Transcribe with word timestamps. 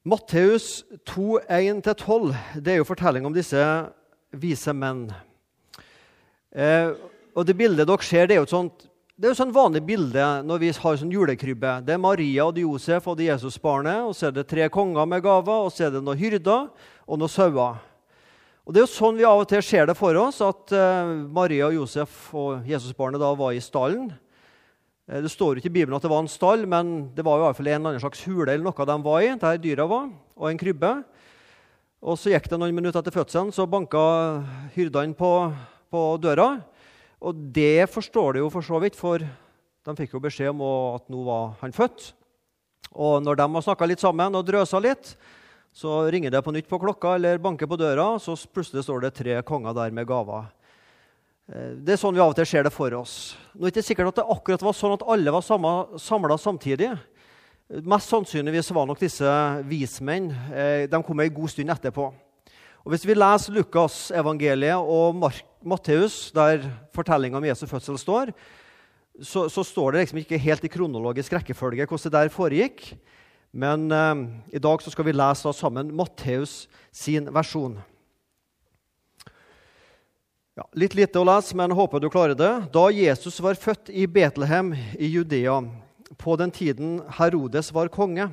Matteus 0.00 0.80
2, 1.04 1.40
1-12 1.44 2.30
det 2.64 2.72
er 2.72 2.78
jo 2.78 2.86
fortelling 2.88 3.26
om 3.28 3.34
disse 3.36 3.60
vise 4.32 4.72
menn. 4.72 5.10
Eh, 6.56 6.94
og 7.36 7.44
Det 7.44 7.56
bildet 7.56 7.84
dere 7.84 8.06
ser, 8.06 8.24
det 8.26 8.34
er 8.34 8.40
jo 8.40 8.46
et 8.48 8.54
sånt, 8.54 8.86
det 9.20 9.28
er 9.28 9.34
jo 9.34 9.40
sånn 9.42 9.52
vanlig 9.52 9.82
bilde 9.84 10.24
når 10.48 10.62
vi 10.62 10.70
har 10.72 10.96
sånn 10.96 11.12
julekrybbe. 11.12 11.74
Det 11.84 11.92
er 11.92 12.00
Maria 12.00 12.46
og 12.48 12.56
Josef 12.56 13.10
og 13.12 13.18
det 13.18 13.28
Jesusbarnet, 13.28 14.06
og 14.08 14.16
så 14.16 14.30
er 14.30 14.38
det 14.38 14.46
tre 14.48 14.70
konger 14.72 15.04
med 15.04 15.20
gaver, 15.26 15.68
og 15.68 15.68
så 15.68 15.90
er 15.90 15.92
det 15.92 16.00
noen 16.06 16.18
hyrder 16.18 16.70
og 17.04 17.20
noen 17.20 17.28
sauer. 17.28 17.76
Og 18.64 18.72
Det 18.72 18.80
er 18.80 18.86
jo 18.86 18.94
sånn 18.94 19.20
vi 19.20 19.28
av 19.28 19.44
og 19.44 19.48
til 19.52 19.62
ser 19.62 19.84
det 19.90 19.98
for 20.00 20.16
oss, 20.16 20.40
at 20.40 20.72
eh, 20.72 21.12
Maria 21.28 21.68
og 21.68 21.76
Josef 21.76 22.32
og 22.32 22.64
Jesusbarnet 22.64 23.20
da 23.20 23.34
var 23.36 23.52
i 23.52 23.60
stallen. 23.60 24.08
Eh, 25.08 25.22
det 25.24 25.30
står 25.32 25.60
ikke 25.60 25.70
i 25.70 25.76
Bibelen 25.80 25.96
at 25.96 26.04
det 26.04 26.12
var 26.12 26.24
en 26.24 26.30
stall, 26.30 26.66
men 26.68 27.10
det 27.16 27.24
var 27.26 27.38
i 27.38 27.44
hvert 27.46 27.58
fall 27.58 27.70
en 27.70 27.78
eller 27.78 27.94
annen 27.94 28.04
slags 28.04 28.24
hule 28.26 28.50
eller 28.50 28.66
noe 28.66 28.88
de 28.90 28.98
var 29.06 29.24
i, 29.24 29.32
der 29.40 29.62
dyra 29.62 29.86
var, 29.90 30.10
og 30.36 30.50
en 30.50 30.60
krybbe. 30.60 30.92
Og 32.00 32.16
Så 32.16 32.32
gikk 32.32 32.48
det 32.48 32.58
noen 32.60 32.74
minutter 32.76 33.02
etter 33.02 33.12
fødselen, 33.12 33.52
så 33.52 33.68
banka 33.68 34.00
hyrdene 34.76 35.16
på, 35.16 35.32
på 35.92 36.04
døra. 36.22 36.54
Og 37.20 37.36
det 37.52 37.90
forstår 37.92 38.34
de 38.34 38.44
jo 38.44 38.48
for 38.52 38.64
så 38.64 38.80
vidt, 38.80 38.96
for 38.96 39.20
de 39.20 39.96
fikk 39.98 40.14
jo 40.16 40.22
beskjed 40.24 40.54
om 40.54 40.62
at 40.96 41.04
nå 41.12 41.20
var 41.26 41.58
han 41.60 41.76
født. 41.76 42.14
Og 42.96 43.20
når 43.22 43.36
de 43.36 43.46
har 43.52 43.66
snakka 43.66 43.86
litt 43.86 44.00
sammen 44.00 44.34
og 44.34 44.46
drøsa 44.48 44.80
litt, 44.80 45.12
så 45.72 46.08
ringer 46.10 46.32
det 46.32 46.40
på 46.42 46.54
nytt 46.54 46.68
på 46.70 46.80
klokka 46.82 47.14
eller 47.18 47.38
banker 47.42 47.68
på 47.70 47.78
døra, 47.78 48.14
så 48.18 48.34
plutselig 48.50 48.82
står 48.86 49.04
det 49.04 49.12
tre 49.20 49.36
konger 49.46 49.76
der 49.76 49.92
med 49.94 50.08
gaver. 50.08 50.48
Eh, 51.50 51.74
det 51.82 51.96
er 51.96 52.00
sånn 52.00 52.14
vi 52.14 52.22
av 52.22 52.30
og 52.30 52.38
til 52.38 52.46
ser 52.46 52.66
det 52.66 52.74
for 52.74 52.94
oss. 52.94 53.34
Nå 53.54 53.66
er 53.66 53.70
det 53.70 53.80
ikke 53.80 53.88
sikkert 53.88 54.12
at 54.12 54.20
det 54.20 54.30
akkurat 54.36 54.62
var 54.62 54.76
sånn 54.76 54.94
at 54.94 55.06
alle 55.10 55.34
var 55.34 55.46
samla 55.98 56.38
samtidig. 56.38 56.92
Mest 57.86 58.10
sannsynligvis 58.10 58.70
var 58.74 58.86
nok 58.86 58.98
disse 59.02 59.30
vismenn. 59.66 60.30
Eh, 60.54 60.86
de 60.90 61.02
kom 61.06 61.22
ei 61.22 61.30
god 61.34 61.50
stund 61.52 61.74
etterpå. 61.74 62.10
Og 62.80 62.94
Hvis 62.94 63.04
vi 63.04 63.14
leser 63.18 63.54
Lukas-evangeliet 63.54 64.78
og 64.78 65.18
Matteus, 65.62 66.30
der 66.32 66.64
fortellinga 66.96 67.36
om 67.36 67.44
Jesu 67.44 67.66
fødsel 67.68 67.98
står, 68.00 68.32
så, 69.20 69.50
så, 69.52 69.62
står 69.66 69.92
det 69.92 70.00
liksom 70.00 70.20
ikke 70.22 70.40
helt 70.40 70.64
i 70.64 70.70
kronologisk 70.72 71.34
rekkefølge 71.34 71.84
hvordan 71.84 72.06
det 72.06 72.14
der 72.14 72.32
foregikk. 72.32 72.94
Men 73.52 73.90
eh, 73.90 74.26
i 74.54 74.62
dag 74.62 74.82
skal 74.86 75.04
vi 75.04 75.18
lese 75.18 75.52
sammen 75.52 75.90
Matteus 75.94 76.68
sin 76.94 77.28
versjon. 77.34 77.80
Ja, 80.60 80.66
litt 80.76 80.92
lite 80.92 81.16
å 81.16 81.24
lese, 81.24 81.56
men 81.56 81.72
håper 81.72 82.02
du 82.02 82.10
klarer 82.12 82.36
det. 82.36 82.50
Da 82.74 82.82
Jesus 82.92 83.38
var 83.40 83.56
født 83.56 83.88
i 83.96 84.02
Betlehem 84.04 84.74
i 84.76 85.08
Judea, 85.08 85.54
på 86.20 86.34
den 86.36 86.50
tiden 86.52 86.98
Herodes 87.16 87.70
var 87.72 87.88
konge, 87.88 88.26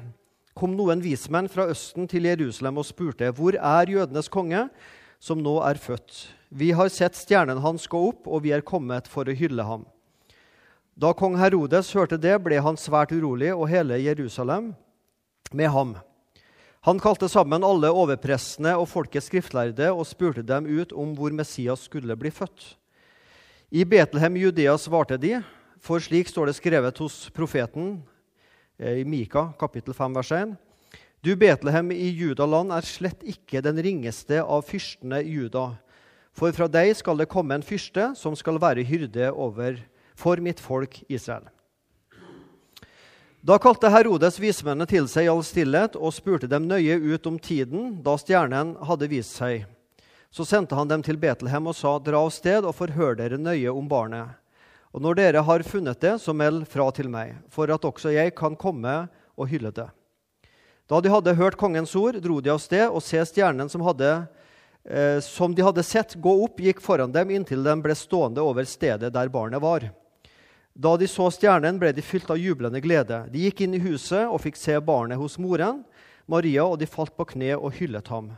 kom 0.52 0.74
noen 0.76 1.00
vismenn 1.00 1.48
fra 1.48 1.70
Østen 1.72 2.04
til 2.12 2.28
Jerusalem 2.28 2.82
og 2.82 2.86
spurte, 2.90 3.32
'Hvor 3.32 3.56
er 3.56 3.94
jødenes 3.94 4.28
konge, 4.28 4.68
som 5.22 5.40
nå 5.40 5.56
er 5.64 5.80
født?' 5.80 6.28
'Vi 6.52 6.72
har 6.72 6.90
sett 6.90 7.16
stjernen 7.16 7.64
hans 7.64 7.88
gå 7.88 8.10
opp, 8.10 8.28
og 8.28 8.44
vi 8.44 8.52
er 8.52 8.60
kommet 8.60 9.08
for 9.08 9.24
å 9.24 9.38
hylle 9.38 9.64
ham.' 9.64 9.88
Da 11.00 11.14
kong 11.14 11.38
Herodes 11.38 11.94
hørte 11.94 12.20
det, 12.20 12.44
ble 12.44 12.60
han 12.60 12.76
svært 12.76 13.16
urolig, 13.16 13.56
og 13.56 13.70
hele 13.70 14.04
Jerusalem 14.04 14.76
med 15.54 15.70
ham. 15.72 15.96
Han 16.86 17.00
kalte 17.00 17.30
sammen 17.30 17.66
alle 17.66 17.90
overprestene 17.90 18.76
og 18.78 18.90
folkets 18.92 19.32
skriftlærde 19.32 19.90
og 19.92 20.06
spurte 20.08 20.44
dem 20.46 20.68
ut 20.68 20.94
om 20.94 21.16
hvor 21.18 21.34
Messias 21.34 21.88
skulle 21.90 22.16
bli 22.16 22.32
født. 22.32 22.76
I 23.72 23.84
Betlehem 23.84 24.38
Judea 24.38 24.78
svarte 24.80 25.18
de, 25.18 25.40
for 25.82 26.00
slik 26.00 26.30
står 26.30 26.52
det 26.52 26.60
skrevet 26.60 27.02
hos 27.02 27.26
profeten 27.36 27.98
Eh, 28.78 29.02
i 29.02 29.06
Mika 29.06 29.54
kapittel 29.60 29.94
5 29.94 30.14
vers 30.14 30.32
1. 30.32 30.56
Du 31.26 31.36
Betlehem 31.36 31.92
i 31.92 32.12
Judaland 32.14 32.72
er 32.72 32.86
slett 32.86 33.24
ikke 33.26 33.64
den 33.66 33.80
ringeste 33.82 34.38
av 34.44 34.62
fyrstene 34.68 35.24
i 35.26 35.34
Juda. 35.34 35.72
For 36.38 36.54
fra 36.54 36.68
deg 36.70 36.94
skal 37.00 37.18
det 37.18 37.30
komme 37.32 37.58
en 37.58 37.66
fyrste 37.66 38.12
som 38.16 38.38
skal 38.38 38.62
være 38.62 38.86
hyrde 38.86 39.32
over 39.34 39.80
for 40.18 40.38
mitt 40.38 40.62
folk 40.62 41.00
Israel. 41.10 41.50
Da 43.48 43.56
kalte 43.64 43.88
Herodes 43.88 44.42
vismennene 44.44 44.84
til 44.92 45.06
seg 45.08 45.24
i 45.24 45.30
all 45.32 45.40
stillhet 45.46 45.94
og 45.96 46.12
spurte 46.12 46.50
dem 46.52 46.66
nøye 46.68 46.98
ut 47.00 47.28
om 47.30 47.38
tiden 47.40 47.94
da 48.04 48.18
stjernen 48.20 48.74
hadde 48.84 49.08
vist 49.08 49.38
seg. 49.38 49.62
Så 50.28 50.44
sendte 50.44 50.76
han 50.76 50.90
dem 50.90 51.06
til 51.06 51.16
Betlehem 51.16 51.70
og 51.72 51.78
sa, 51.78 51.94
dra 52.04 52.20
av 52.26 52.34
sted 52.36 52.66
og 52.68 52.76
forhør 52.76 53.16
dere 53.16 53.38
nøye 53.40 53.72
om 53.72 53.88
barnet. 53.88 54.34
Og 54.92 55.00
når 55.06 55.16
dere 55.16 55.44
har 55.48 55.64
funnet 55.64 56.02
det, 56.04 56.18
så 56.20 56.36
meld 56.36 56.66
fra 56.68 56.90
til 56.92 57.08
meg, 57.14 57.38
for 57.48 57.72
at 57.72 57.88
også 57.88 58.12
jeg 58.12 58.34
kan 58.36 58.58
komme 58.60 58.98
og 59.40 59.48
hylle 59.48 59.72
det. 59.72 59.88
Da 60.92 61.00
de 61.00 61.14
hadde 61.14 61.36
hørt 61.40 61.56
kongens 61.62 61.96
ord, 61.96 62.20
dro 62.20 62.42
de 62.44 62.52
av 62.52 62.60
sted, 62.60 62.90
og 62.90 63.00
se 63.06 63.24
stjernen 63.32 63.72
som, 63.72 63.86
hadde, 63.88 64.12
eh, 64.84 65.22
som 65.24 65.56
de 65.56 65.64
hadde 65.64 65.88
sett 65.88 66.18
gå 66.20 66.36
opp, 66.44 66.60
gikk 66.60 66.84
foran 66.84 67.16
dem 67.16 67.32
inntil 67.32 67.64
den 67.64 67.80
ble 67.86 67.96
stående 67.96 68.44
over 68.44 68.68
stedet 68.68 69.14
der 69.16 69.32
barnet 69.32 69.64
var. 69.64 69.88
Da 70.78 70.92
de 70.94 71.08
så 71.10 71.26
stjernen, 71.34 71.80
ble 71.82 71.90
de 71.90 72.04
fylt 72.06 72.30
av 72.30 72.38
jublende 72.38 72.78
glede. 72.86 73.24
De 73.34 73.48
gikk 73.48 73.64
inn 73.66 73.74
i 73.74 73.82
huset 73.82 74.30
og 74.30 74.44
fikk 74.44 74.60
se 74.62 74.76
barnet 74.78 75.18
hos 75.18 75.40
moren, 75.42 75.82
Maria, 76.30 76.68
og 76.68 76.78
de 76.78 76.86
falt 76.86 77.16
på 77.18 77.26
kne 77.32 77.56
og 77.56 77.74
hyllet 77.80 78.12
ham. 78.14 78.30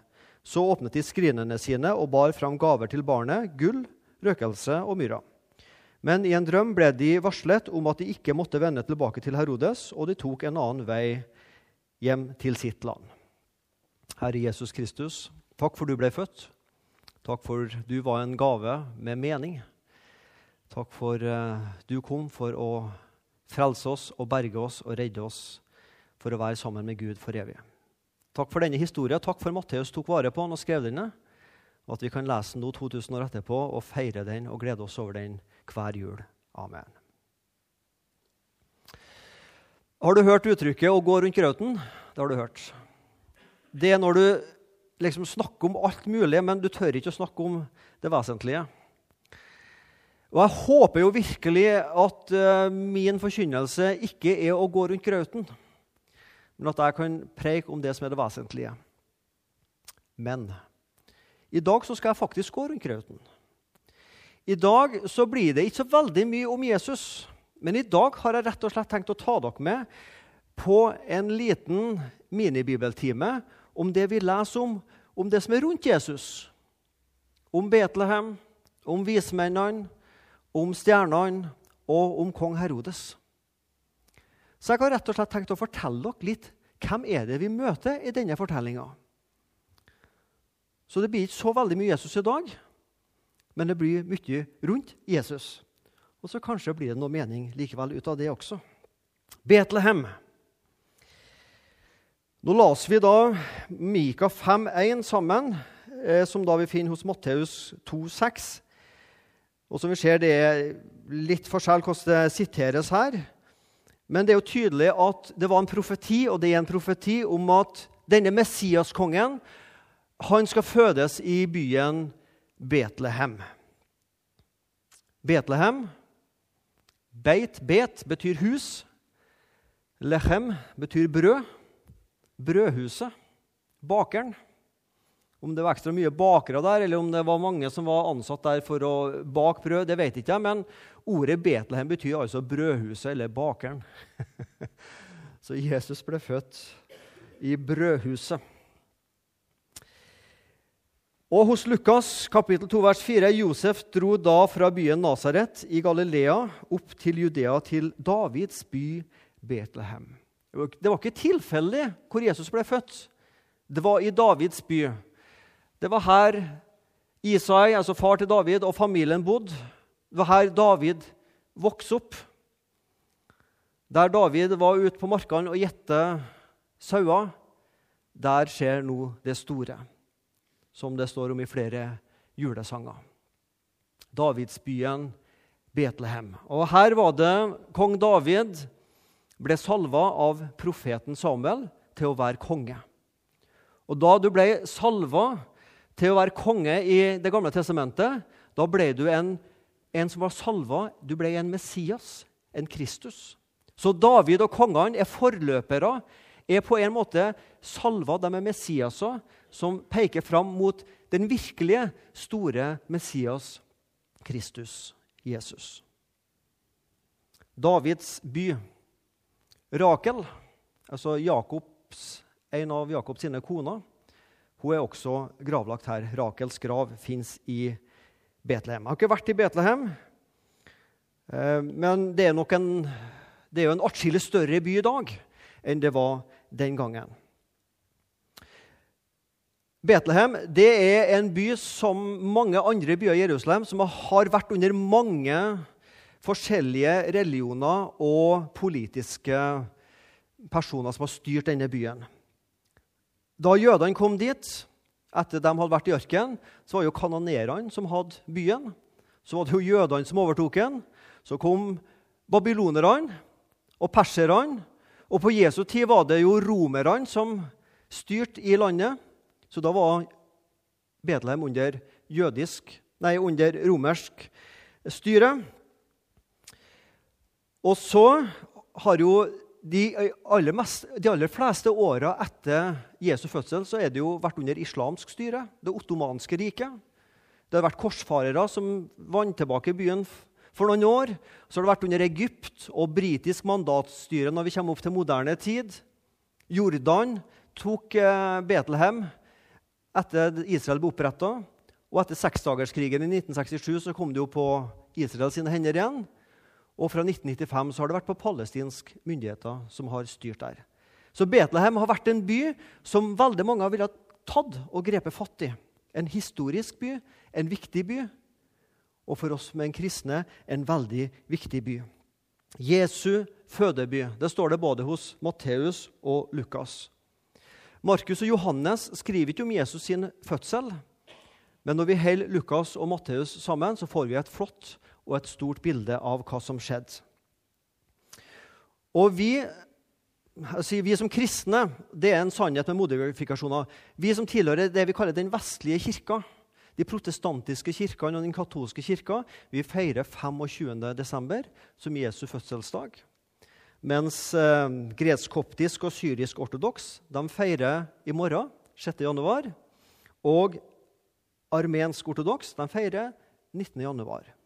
Så 0.47 0.63
åpnet 0.63 0.95
de 0.95 1.03
skrinene 1.03 1.57
sine 1.59 1.91
og 1.91 2.07
bar 2.13 2.31
fram 2.37 2.55
gaver 2.61 2.87
til 2.87 3.03
barnet, 3.03 3.51
gull, 3.59 3.81
røkelse 4.23 4.77
og 4.79 4.95
myra. 5.01 5.19
Men 5.99 6.23
i 6.23 6.31
en 6.37 6.45
drøm 6.47 6.71
ble 6.77 6.93
de 6.95 7.17
varslet 7.19 7.67
om 7.75 7.89
at 7.91 7.99
de 7.99 8.07
ikke 8.13 8.35
måtte 8.37 8.61
vende 8.63 8.85
tilbake 8.87 9.19
til 9.25 9.35
Herodes, 9.35 9.89
og 9.91 10.07
de 10.07 10.15
tok 10.15 10.45
en 10.47 10.61
annen 10.61 10.87
vei 10.87 11.19
hjem 11.99 12.29
til 12.39 12.55
sitt 12.55 12.87
land. 12.87 13.03
Herre 14.21 14.39
Jesus 14.47 14.71
Kristus, 14.71 15.27
takk 15.59 15.75
for 15.75 15.91
du 15.91 15.99
ble 15.99 16.07
født. 16.07 16.47
Takk 17.27 17.43
for 17.43 17.67
du 17.67 17.97
var 18.05 18.23
en 18.23 18.37
gave 18.39 18.79
med 18.95 19.19
mening. 19.19 19.59
Takk 20.69 20.91
for 20.93 21.23
uh, 21.25 21.57
du 21.89 21.97
kom 22.05 22.27
for 22.29 22.53
å 22.53 22.69
frelse 23.49 23.89
oss 23.89 24.09
og 24.17 24.27
berge 24.29 24.59
oss 24.61 24.83
og 24.85 24.99
redde 24.99 25.23
oss 25.25 25.59
for 26.21 26.35
å 26.35 26.39
være 26.39 26.59
sammen 26.59 26.85
med 26.85 26.99
Gud 26.99 27.17
for 27.17 27.33
evig. 27.33 27.57
Takk 28.37 28.51
for 28.53 28.61
denne 28.61 28.77
historien. 28.77 29.21
Takk 29.23 29.41
for 29.41 29.55
Matteus 29.55 29.89
tok 29.91 30.11
vare 30.11 30.29
på 30.31 30.45
den 30.45 30.53
og 30.53 30.61
skrev 30.61 30.85
den. 30.85 31.01
Og 31.89 31.95
at 31.95 32.05
vi 32.05 32.11
kan 32.13 32.27
lese 32.29 32.55
den 32.55 32.63
nå 32.67 32.69
2000 32.75 33.17
år 33.17 33.25
etterpå 33.25 33.57
og 33.73 33.81
feire 33.81 34.21
den 34.27 34.45
og 34.51 34.61
glede 34.61 34.85
oss 34.85 34.99
over 35.01 35.17
den 35.17 35.39
hver 35.73 35.97
jul. 35.97 36.21
Amen. 36.53 36.85
Har 39.99 40.15
du 40.15 40.21
hørt 40.23 40.45
uttrykket 40.45 40.89
'å 40.89 41.01
gå 41.03 41.21
rundt 41.21 41.35
grauten'? 41.35 41.81
Det 42.13 42.21
har 42.21 42.29
du 42.29 42.35
hørt. 42.35 42.73
Det 43.73 43.91
er 43.91 43.97
når 43.97 44.13
du 44.13 44.41
liksom 44.99 45.25
snakker 45.25 45.65
om 45.65 45.75
alt 45.75 46.05
mulig, 46.05 46.43
men 46.43 46.61
du 46.61 46.69
tør 46.69 46.95
ikke 46.95 47.09
å 47.09 47.19
snakke 47.19 47.39
om 47.43 47.67
det 48.01 48.11
vesentlige. 48.11 48.67
Og 50.29 50.41
Jeg 50.43 50.55
håper 50.61 51.01
jo 51.01 51.09
virkelig 51.09 51.65
at 51.81 52.33
uh, 52.37 52.73
min 52.73 53.17
forkynnelse 53.21 53.95
ikke 54.05 54.35
er 54.45 54.53
å 54.53 54.67
gå 54.69 54.85
rundt 54.91 55.05
grauten, 55.05 55.47
men 56.59 56.69
at 56.69 56.81
jeg 56.83 56.95
kan 56.99 57.17
preike 57.39 57.71
om 57.73 57.81
det 57.81 57.95
som 57.97 58.05
er 58.05 58.13
det 58.13 58.19
vesentlige. 58.19 58.75
Men 60.19 60.49
i 61.49 61.63
dag 61.63 61.85
så 61.87 61.95
skal 61.97 62.11
jeg 62.11 62.19
faktisk 62.19 62.53
gå 62.53 62.67
rundt 62.69 62.83
grauten. 62.83 63.17
I 64.45 64.55
dag 64.55 64.99
så 65.09 65.25
blir 65.29 65.53
det 65.55 65.65
ikke 65.65 65.81
så 65.81 65.89
veldig 65.89 66.25
mye 66.29 66.49
om 66.49 66.63
Jesus. 66.67 67.03
Men 67.61 67.79
i 67.79 67.85
dag 67.85 68.15
har 68.21 68.37
jeg 68.37 68.45
rett 68.45 68.63
og 68.65 68.73
slett 68.73 68.89
tenkt 68.91 69.11
å 69.13 69.17
ta 69.17 69.39
dere 69.43 69.65
med 69.65 69.99
på 70.59 70.89
en 71.07 71.29
liten 71.33 71.99
minibibeltime 72.29 73.39
om 73.73 73.91
det 73.93 74.07
vi 74.11 74.21
leser 74.21 74.61
om, 74.61 74.77
om 75.15 75.29
det 75.31 75.41
som 75.43 75.55
er 75.55 75.63
rundt 75.65 75.85
Jesus. 75.85 76.49
Om 77.49 77.69
Betlehem, 77.71 78.35
om 78.85 79.05
vismennene, 79.05 79.87
om 80.55 80.71
stjernene 80.75 81.51
og 81.89 82.21
om 82.21 82.31
kong 82.35 82.55
Herodes. 82.59 83.13
Så 84.59 84.73
jeg 84.73 84.83
har 84.83 84.95
rett 84.97 85.09
og 85.09 85.15
slett 85.15 85.31
tenkt 85.31 85.53
å 85.53 85.59
fortelle 85.59 86.01
dere 86.03 86.27
litt 86.27 86.49
hvem 86.83 87.05
er 87.07 87.27
det 87.27 87.39
vi 87.41 87.51
møter 87.51 87.99
i 88.03 88.13
denne 88.15 88.37
fortellinga. 88.39 88.87
Så 90.89 91.03
det 91.03 91.11
blir 91.11 91.27
ikke 91.27 91.37
så 91.37 91.53
veldig 91.53 91.77
mye 91.79 91.91
Jesus 91.93 92.17
i 92.17 92.25
dag 92.25 92.49
men 93.59 93.67
det 93.67 93.75
blir 93.75 94.05
mye 94.07 94.45
rundt 94.63 94.95
Jesus. 95.03 95.59
Og 96.23 96.31
så 96.31 96.39
kanskje 96.39 96.71
blir 96.75 96.93
det 96.93 96.99
noe 96.99 97.11
mening 97.11 97.49
likevel 97.59 97.97
ut 97.97 98.07
av 98.07 98.15
det 98.19 98.29
også. 98.31 98.55
Betlehem. 99.43 100.05
Nå 102.39 102.55
las 102.55 102.85
vi 102.87 103.01
da 103.03 103.33
Mika 103.67 104.29
5,1 104.31 105.03
sammen, 105.03 105.57
eh, 106.05 106.23
som 106.23 106.45
da 106.47 106.55
vi 106.55 106.69
finner 106.71 106.95
hos 106.95 107.03
Matteus 107.03 107.73
2,6. 107.83 108.61
Og 109.69 109.79
som 109.81 109.91
vi 109.91 109.97
ser, 109.99 110.17
det 110.17 110.31
er 110.33 110.61
litt 111.09 111.47
forskjell 111.49 111.83
hvordan 111.85 112.07
det 112.09 112.33
siteres 112.33 112.89
her. 112.93 113.19
Men 114.09 114.25
det 114.25 114.33
er 114.33 114.39
jo 114.39 114.49
tydelig 114.49 114.89
at 114.89 115.31
det 115.37 115.49
var 115.49 115.61
en 115.61 115.69
profeti, 115.69 116.23
og 116.29 116.41
det 116.41 116.53
er 116.53 116.63
en 116.63 116.69
profeti 116.69 117.21
om 117.25 117.49
at 117.53 117.85
denne 118.09 118.33
Messiaskongen 118.33 119.37
han 120.29 120.49
skal 120.49 120.65
fødes 120.65 121.19
i 121.21 121.45
byen 121.47 122.09
Betlehem. 122.57 123.37
Betlehem 125.21 125.85
Beit, 127.23 127.59
bet 127.67 128.03
betyr 128.07 128.39
hus. 128.39 128.85
Lechem 129.99 130.53
betyr 130.79 131.07
brød. 131.07 131.43
brødhuset, 132.45 133.11
bakeren. 133.87 134.35
Om 135.39 135.53
det 135.55 135.63
var 135.63 135.71
ekstra 135.71 135.93
mye 135.95 136.11
bakere 136.11 136.59
der, 136.63 136.83
eller 136.83 136.99
om 136.99 137.11
det 137.13 137.21
var 137.23 137.39
mange 137.39 137.69
som 137.71 137.87
var 137.87 138.09
ansatt 138.11 138.43
der 138.43 138.63
for 138.65 138.83
å 138.83 138.95
bake 139.23 139.63
brød, 139.63 139.87
det 139.87 139.95
vet 139.99 140.17
jeg 140.17 140.25
ikke 140.25 140.39
men 140.43 140.65
ordet 141.07 141.39
Betlehem 141.39 141.87
betyr 141.87 142.17
altså 142.19 142.41
brødhuset 142.43 143.13
eller 143.13 143.31
bakeren. 143.31 143.79
Så 145.45 145.55
Jesus 145.55 146.03
ble 146.05 146.19
født 146.19 146.59
i 147.39 147.55
brødhuset. 147.55 148.43
Og 151.29 151.45
hos 151.45 151.67
Lukas 151.69 152.25
kapittel 152.33 152.65
2, 152.65 152.79
vers 152.81 153.01
4, 153.05 153.29
Josef 153.37 153.83
dro 153.93 154.15
da 154.17 154.41
fra 154.49 154.71
byen 154.73 154.97
Nasaret 155.05 155.61
i 155.69 155.77
Galilea 155.85 156.39
opp 156.73 156.95
til 156.97 157.21
Judea, 157.21 157.53
til 157.61 157.91
Davids 158.01 158.63
by 158.65 159.03
Betlehem. 159.39 160.07
Det 160.51 160.89
var 160.89 160.97
ikke 160.97 161.13
tilfeldig 161.13 161.83
hvor 162.09 162.25
Jesus 162.25 162.49
ble 162.49 162.63
født. 162.65 163.03
Det 163.69 163.83
var 163.85 164.01
i 164.01 164.09
Davids 164.09 164.63
by. 164.65 164.87
Det 165.79 165.87
var 165.91 166.03
her 166.03 166.39
Isai, 167.23 167.73
altså 167.75 167.95
far 167.95 168.19
til 168.19 168.27
David, 168.27 168.63
og 168.63 168.75
familien 168.75 169.23
bodde. 169.23 169.55
Det 170.11 170.19
var 170.19 170.27
her 170.27 170.49
David 170.51 171.05
vokste 171.55 171.99
opp. 171.99 172.17
Der 173.89 174.11
David 174.11 174.55
var 174.59 174.79
ute 174.79 174.99
på 174.99 175.09
markene 175.09 175.51
og 175.51 175.59
gjette 175.59 175.99
sauer, 176.79 177.31
der 178.13 178.51
skjer 178.51 178.83
nå 178.83 179.13
det 179.23 179.37
store, 179.39 179.77
som 180.75 180.97
det 180.99 181.07
står 181.09 181.31
om 181.31 181.39
i 181.39 181.47
flere 181.47 181.97
julesanger. 182.39 182.99
Davidsbyen 184.15 185.09
Betlehem. 185.75 186.33
Og 186.49 186.67
her 186.71 186.95
var 186.97 187.15
det 187.15 187.35
kong 187.75 187.95
David 187.99 188.65
ble 189.39 189.55
salva 189.59 190.09
av 190.27 190.41
profeten 190.59 191.15
Samuel 191.15 191.67
til 191.95 192.11
å 192.11 192.17
være 192.19 192.41
konge. 192.41 192.75
Og 193.89 193.97
da 193.97 194.17
du 194.21 194.27
ble 194.33 194.65
salva 194.69 195.39
til 195.99 196.13
å 196.13 196.19
være 196.19 196.35
konge 196.35 196.79
i 196.87 196.99
Det 197.19 197.31
gamle 197.33 197.51
testamentet, 197.53 198.23
da 198.55 198.65
ble 198.67 198.91
du 198.95 199.05
en, 199.11 199.35
en 199.93 200.11
som 200.11 200.23
var 200.23 200.33
salva. 200.35 200.81
Du 201.03 201.15
ble 201.19 201.33
en 201.39 201.51
Messias, 201.51 202.23
en 202.55 202.67
Kristus. 202.67 203.35
Så 203.79 203.93
David 203.95 204.43
og 204.43 204.51
kongene 204.51 204.99
er 204.99 205.07
forløpere, 205.07 205.99
er 206.49 206.63
på 206.65 206.79
en 206.79 206.91
måte 206.95 207.29
salva. 207.61 208.17
De 208.19 208.31
er 208.31 208.43
Messiaser 208.43 209.19
som 209.51 209.79
peker 209.91 210.23
fram 210.25 210.49
mot 210.55 210.83
den 211.13 211.27
virkelige, 211.29 211.89
store 212.13 212.77
Messias, 212.91 213.59
Kristus, 214.25 214.93
Jesus. 215.25 215.79
Davids 217.55 218.19
by. 218.23 218.53
Rakel, 219.69 220.23
altså 220.89 221.13
Jakobs, 221.21 222.23
en 222.51 222.71
av 222.73 222.89
Jakobs 222.89 223.21
sine 223.21 223.41
koner, 223.45 223.83
hun 224.59 224.75
er 224.75 224.83
også 224.83 225.29
gravlagt 225.45 225.87
her. 225.87 226.09
Rakels 226.19 226.59
grav 226.59 226.91
fins 226.99 227.37
i 227.47 227.71
Betlehem. 228.43 228.83
Jeg 228.83 228.91
har 228.91 228.99
ikke 228.99 229.11
vært 229.11 229.31
i 229.31 229.37
Betlehem, 229.37 229.87
eh, 231.31 231.61
men 231.63 232.11
det 232.17 232.29
er 232.29 232.35
nok 232.35 232.53
en, 232.57 232.69
det 233.51 233.63
er 233.63 233.69
jo 233.69 233.77
en 233.77 233.87
atskillig 233.87 234.21
større 234.23 234.59
by 234.63 234.77
i 234.79 234.85
dag 234.85 235.15
enn 235.59 235.81
det 235.83 235.91
var 235.95 236.21
den 236.51 236.77
gangen. 236.79 237.11
Betlehem 239.79 240.35
det 240.51 240.69
er 240.75 241.13
en 241.15 241.29
by 241.31 241.53
som 241.59 241.99
mange 242.35 242.59
andre 242.59 242.97
byer 242.99 243.15
i 243.15 243.23
Jerusalem, 243.23 243.63
som 243.63 243.79
har 243.79 244.31
vært 244.31 244.51
under 244.51 244.75
mange 244.75 245.39
forskjellige 246.25 246.95
religioner 247.15 247.93
og 248.03 248.49
politiske 248.59 249.39
personer 250.51 250.95
som 250.95 251.05
har 251.05 251.13
styrt 251.13 251.47
denne 251.47 251.67
byen. 251.71 252.03
Da 253.39 253.55
jødene 253.55 253.95
kom 253.95 254.17
dit, 254.19 254.47
etter 255.15 255.39
de 255.39 255.51
hadde 255.55 255.71
vært 255.71 255.87
i 255.87 255.93
ørkenen, 255.95 256.35
så 256.67 256.75
var 256.75 256.83
det 256.83 256.89
jo 256.89 256.97
kanonerene 256.97 257.71
som 257.71 257.87
hadde 257.87 258.19
byen. 258.27 258.73
Så 259.23 259.37
var 259.37 259.47
det 259.47 259.55
jo 259.55 259.63
jødene 259.63 260.07
som 260.09 260.19
overtok 260.19 260.57
den. 260.59 260.81
Så 261.23 261.37
kom 261.39 261.77
babylonerne 262.27 263.15
og 263.79 263.91
perserne. 263.95 264.59
Og 265.09 265.23
på 265.23 265.31
Jesu 265.33 265.63
tid 265.63 265.87
var 265.89 266.03
det 266.09 266.19
jo 266.21 266.35
romerne 266.43 267.07
som 267.07 267.39
styrte 267.89 268.43
i 268.43 268.59
landet. 268.59 268.99
Så 269.49 269.63
da 269.63 269.71
var 269.73 270.03
Betlehem 270.99 271.47
under 271.47 271.79
jødisk, 272.11 272.75
nei, 272.99 273.15
under 273.17 273.55
romersk 273.63 274.27
styre. 274.91 275.37
Og 277.63 277.77
så 277.79 278.27
har 278.83 278.99
jo 278.99 279.29
de 279.61 279.83
aller, 280.23 280.55
mest, 280.55 280.85
de 280.97 281.09
aller 281.11 281.31
fleste 281.31 281.71
åra 281.71 282.13
etter 282.23 282.77
Jesu 283.03 283.27
fødsel 283.31 283.65
så 283.67 283.79
er 283.81 283.91
det 283.91 284.01
jo 284.01 284.15
vært 284.21 284.39
under 284.39 284.59
islamsk 284.59 285.11
styre. 285.11 285.43
Det 285.59 285.73
ottomanske 285.73 286.39
riket. 286.39 286.79
Det 287.49 287.59
har 287.59 287.65
vært 287.65 287.81
korsfarere 287.81 288.45
som 288.51 288.87
vant 289.09 289.35
tilbake 289.37 289.73
byen 289.75 290.05
for 290.55 290.69
noen 290.69 290.85
år. 290.87 291.13
Så 291.49 291.59
har 291.59 291.65
det 291.65 291.73
vært 291.73 291.85
under 291.87 292.05
Egypt 292.05 292.69
og 292.71 292.93
britisk 292.95 293.47
mandatstyre 293.49 294.33
når 294.33 294.47
vi 294.47 294.55
kommer 294.55 294.75
opp 294.75 294.83
til 294.85 294.95
moderne 294.95 295.35
tid. 295.39 295.73
Jordan 296.49 297.17
tok 297.59 297.97
eh, 297.99 298.41
Betlehem 298.47 299.03
etter 299.97 300.43
Israel 300.47 300.79
ble 300.81 300.93
oppretta. 300.93 301.39
Og 301.89 302.03
etter 302.03 302.17
seksdagerskrigen 302.17 303.01
i 303.07 303.19
1967 303.19 303.87
så 303.87 303.95
kom 303.97 304.13
det 304.13 304.21
jo 304.21 304.29
på 304.29 304.45
Israel 304.99 305.33
sine 305.33 305.51
hender 305.51 305.75
igjen. 305.75 306.03
Og 306.79 306.91
fra 306.93 307.03
1995 307.03 307.73
så 307.75 307.83
har 307.83 307.91
det 307.91 307.97
vært 307.99 308.07
på 308.07 308.19
palestinsk 308.21 308.93
myndigheter 309.07 309.65
som 309.71 309.89
har 309.91 310.07
styrt 310.07 310.39
der. 310.39 310.61
Så 311.11 311.27
Betlehem 311.27 311.75
har 311.81 311.89
vært 311.89 312.07
en 312.07 312.21
by 312.23 312.53
som 312.87 313.11
veldig 313.19 313.45
mange 313.47 313.67
ville 313.73 313.89
tatt 314.29 314.59
og 314.69 314.85
grepet 314.87 315.13
fatt 315.13 315.47
i. 315.49 315.51
En 315.97 316.07
historisk 316.07 316.77
by, 316.79 316.95
en 317.35 317.49
viktig 317.51 317.83
by, 317.89 318.03
og 319.09 319.17
for 319.17 319.33
oss 319.33 319.49
med 319.57 319.67
en 319.67 319.75
kristne 319.75 320.21
en 320.47 320.63
veldig 320.67 321.09
viktig 321.27 321.63
by. 321.65 321.79
Jesu 322.61 323.25
fødeby. 323.49 324.05
Det 324.21 324.29
står 324.31 324.53
det 324.53 324.61
både 324.61 324.85
hos 324.85 325.15
Matteus 325.21 325.89
og 326.01 326.29
Lukas. 326.33 326.91
Markus 327.81 328.21
og 328.21 328.27
Johannes 328.27 328.89
skriver 328.99 329.33
ikke 329.33 329.45
om 329.45 329.51
Jesus 329.55 329.87
sin 329.87 330.09
fødsel. 330.25 330.69
Men 331.63 331.77
når 331.79 331.89
vi 331.89 331.99
holder 331.99 332.31
Lukas 332.31 332.75
og 332.75 332.89
Matteus 332.91 333.33
sammen, 333.41 333.77
så 333.77 333.87
får 333.89 334.09
vi 334.09 334.17
et 334.19 334.29
flott 334.31 334.77
og 335.09 335.17
et 335.17 335.29
stort 335.29 335.61
bilde 335.65 335.97
av 335.97 336.23
hva 336.27 336.39
som 336.43 336.59
skjedde. 336.61 337.01
Og 338.97 339.11
vi, 339.17 339.33
altså 340.53 340.79
vi 340.85 340.95
som 340.97 341.09
kristne 341.11 341.67
det 341.93 342.13
er 342.13 342.23
en 342.23 342.33
sannhet 342.33 342.69
med 342.71 342.79
modifikasjoner. 342.79 343.67
Vi 343.97 344.13
som 344.17 344.27
tilhører 344.29 344.71
det 344.73 344.85
vi 344.89 344.95
kaller 344.97 345.15
den 345.15 345.31
vestlige 345.33 345.81
kirka, 345.89 346.21
de 346.79 346.87
protestantiske 346.87 347.73
kirkene 347.75 348.21
og 348.21 348.23
den 348.23 348.33
katolske 348.33 348.81
kirka, 348.85 349.23
vi 349.51 349.65
feirer 349.67 350.07
25. 350.07 350.93
desember 350.95 351.49
som 351.77 351.97
Jesu 351.97 352.23
fødselsdag. 352.29 353.01
Mens 353.79 354.33
eh, 354.35 354.69
gresk-koptisk 354.99 355.85
og 355.87 355.93
syrisk-ortodoks 355.95 356.99
feirer 357.31 357.87
i 358.05 358.15
morgen, 358.15 358.49
6. 358.75 359.03
januar. 359.03 359.51
Og 360.23 360.59
armensk-ortodoks 361.51 362.55
feirer 362.71 363.11
19. 363.53 364.38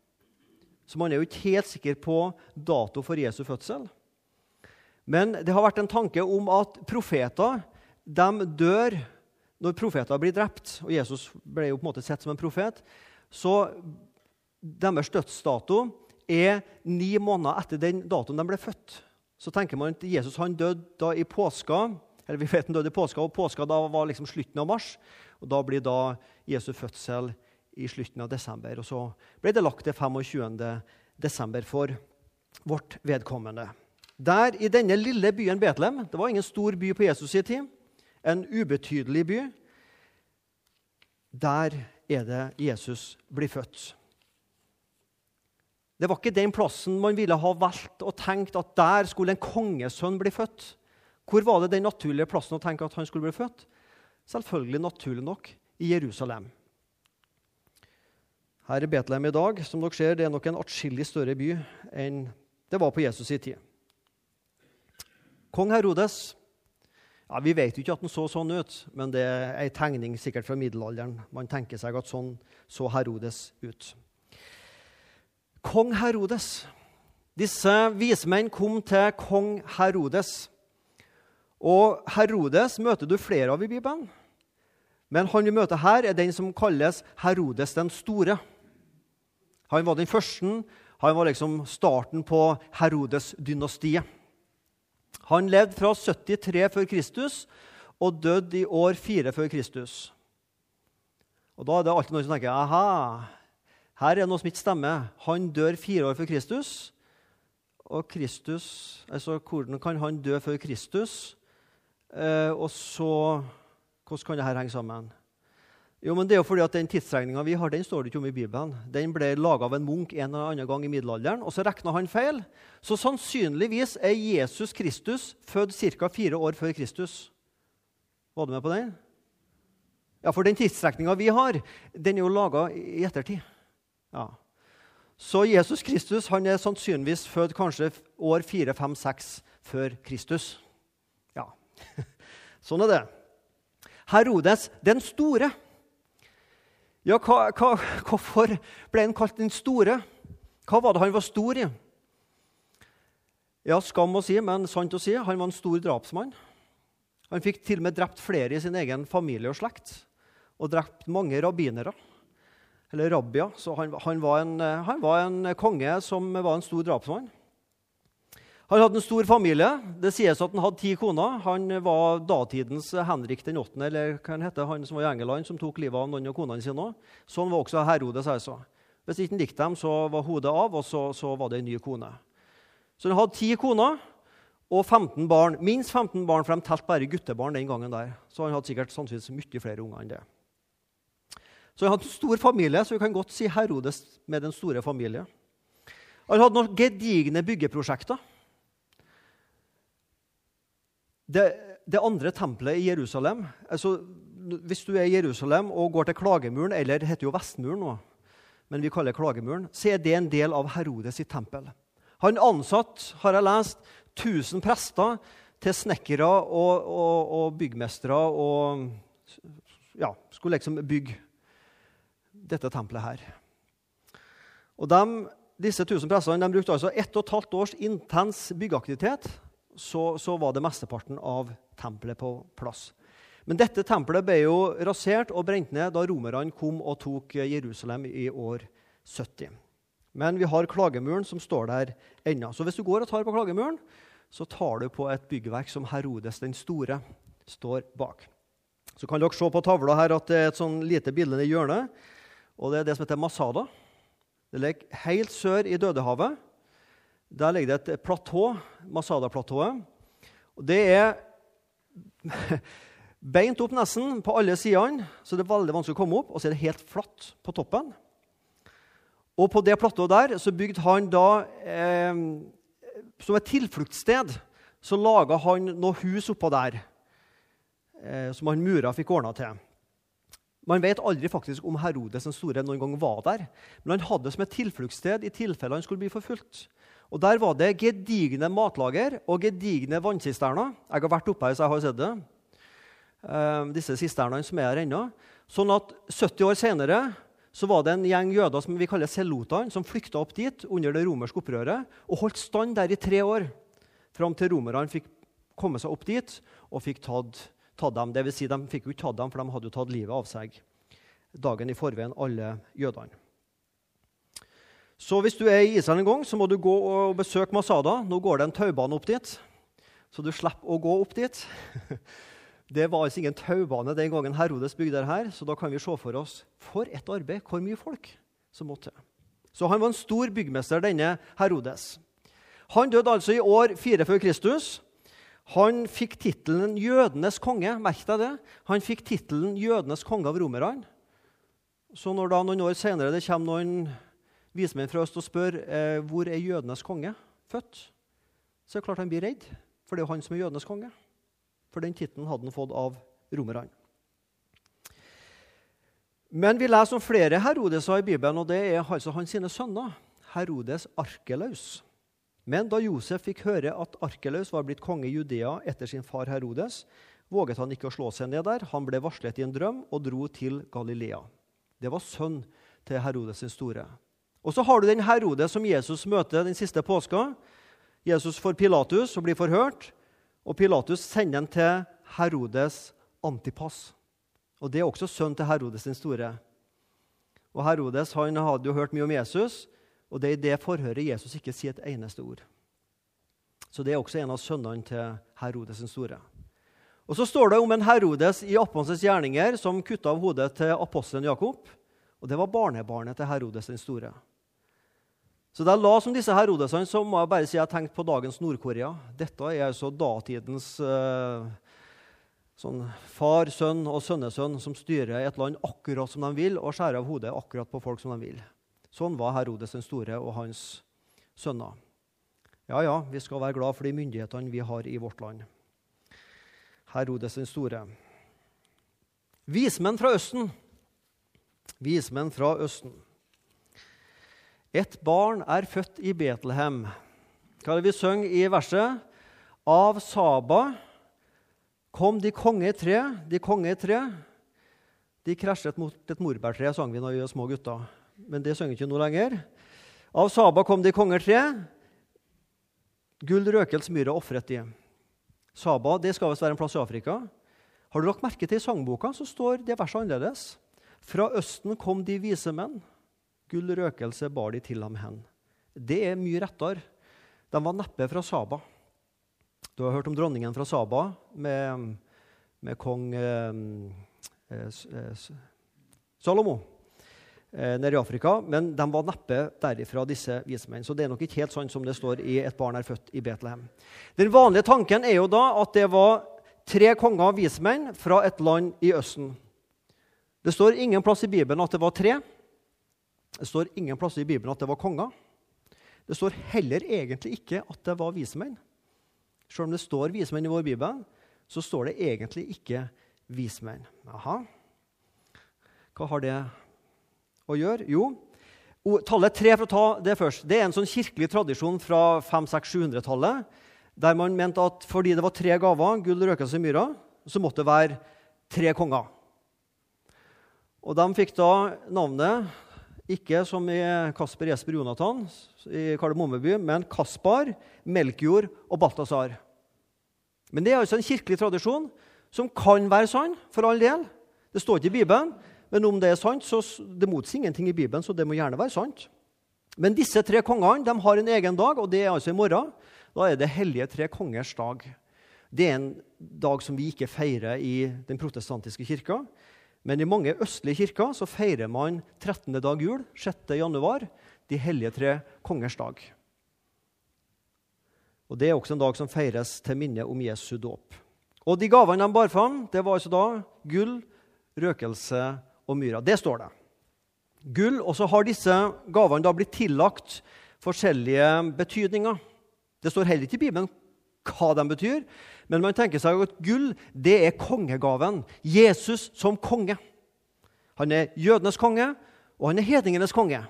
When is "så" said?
0.86-1.00, 13.32-13.72, 19.40-19.52, 28.88-29.06, 68.12-68.28, 72.70-72.88, 112.72-113.44, 121.56-121.64, 122.84-122.98, 135.16-135.46, 163.58-163.74, 179.78-179.92, 180.90-181.04, 181.14-181.36, 182.98-183.14, 188.34-188.48, 191.78-191.86, 192.82-192.98, 209.72-209.94, 229.76-230.18, 230.18-230.38, 242.54-242.64, 244.34-244.46, 248.98-249.10, 265.26-265.34, 266.38-266.52, 270.38-270.54, 274.84-275.00, 291.54-291.68, 297.54-297.70, 315.04-315.18, 316.24-316.38, 320.14-320.24, 325.30-325.46, 329.54-329.68, 341.94-342.16, 348.66-348.78, 374.54-374.64, 393.70-393.84, 397.16-397.26, 405.54-405.62, 406.90-407.04, 459.14-459.26, 480.82-480.98, 501.48-501.64, 517.30-517.40, 536.46-536.62, 538.06-538.14, 551.16-551.28, 567.96-568.08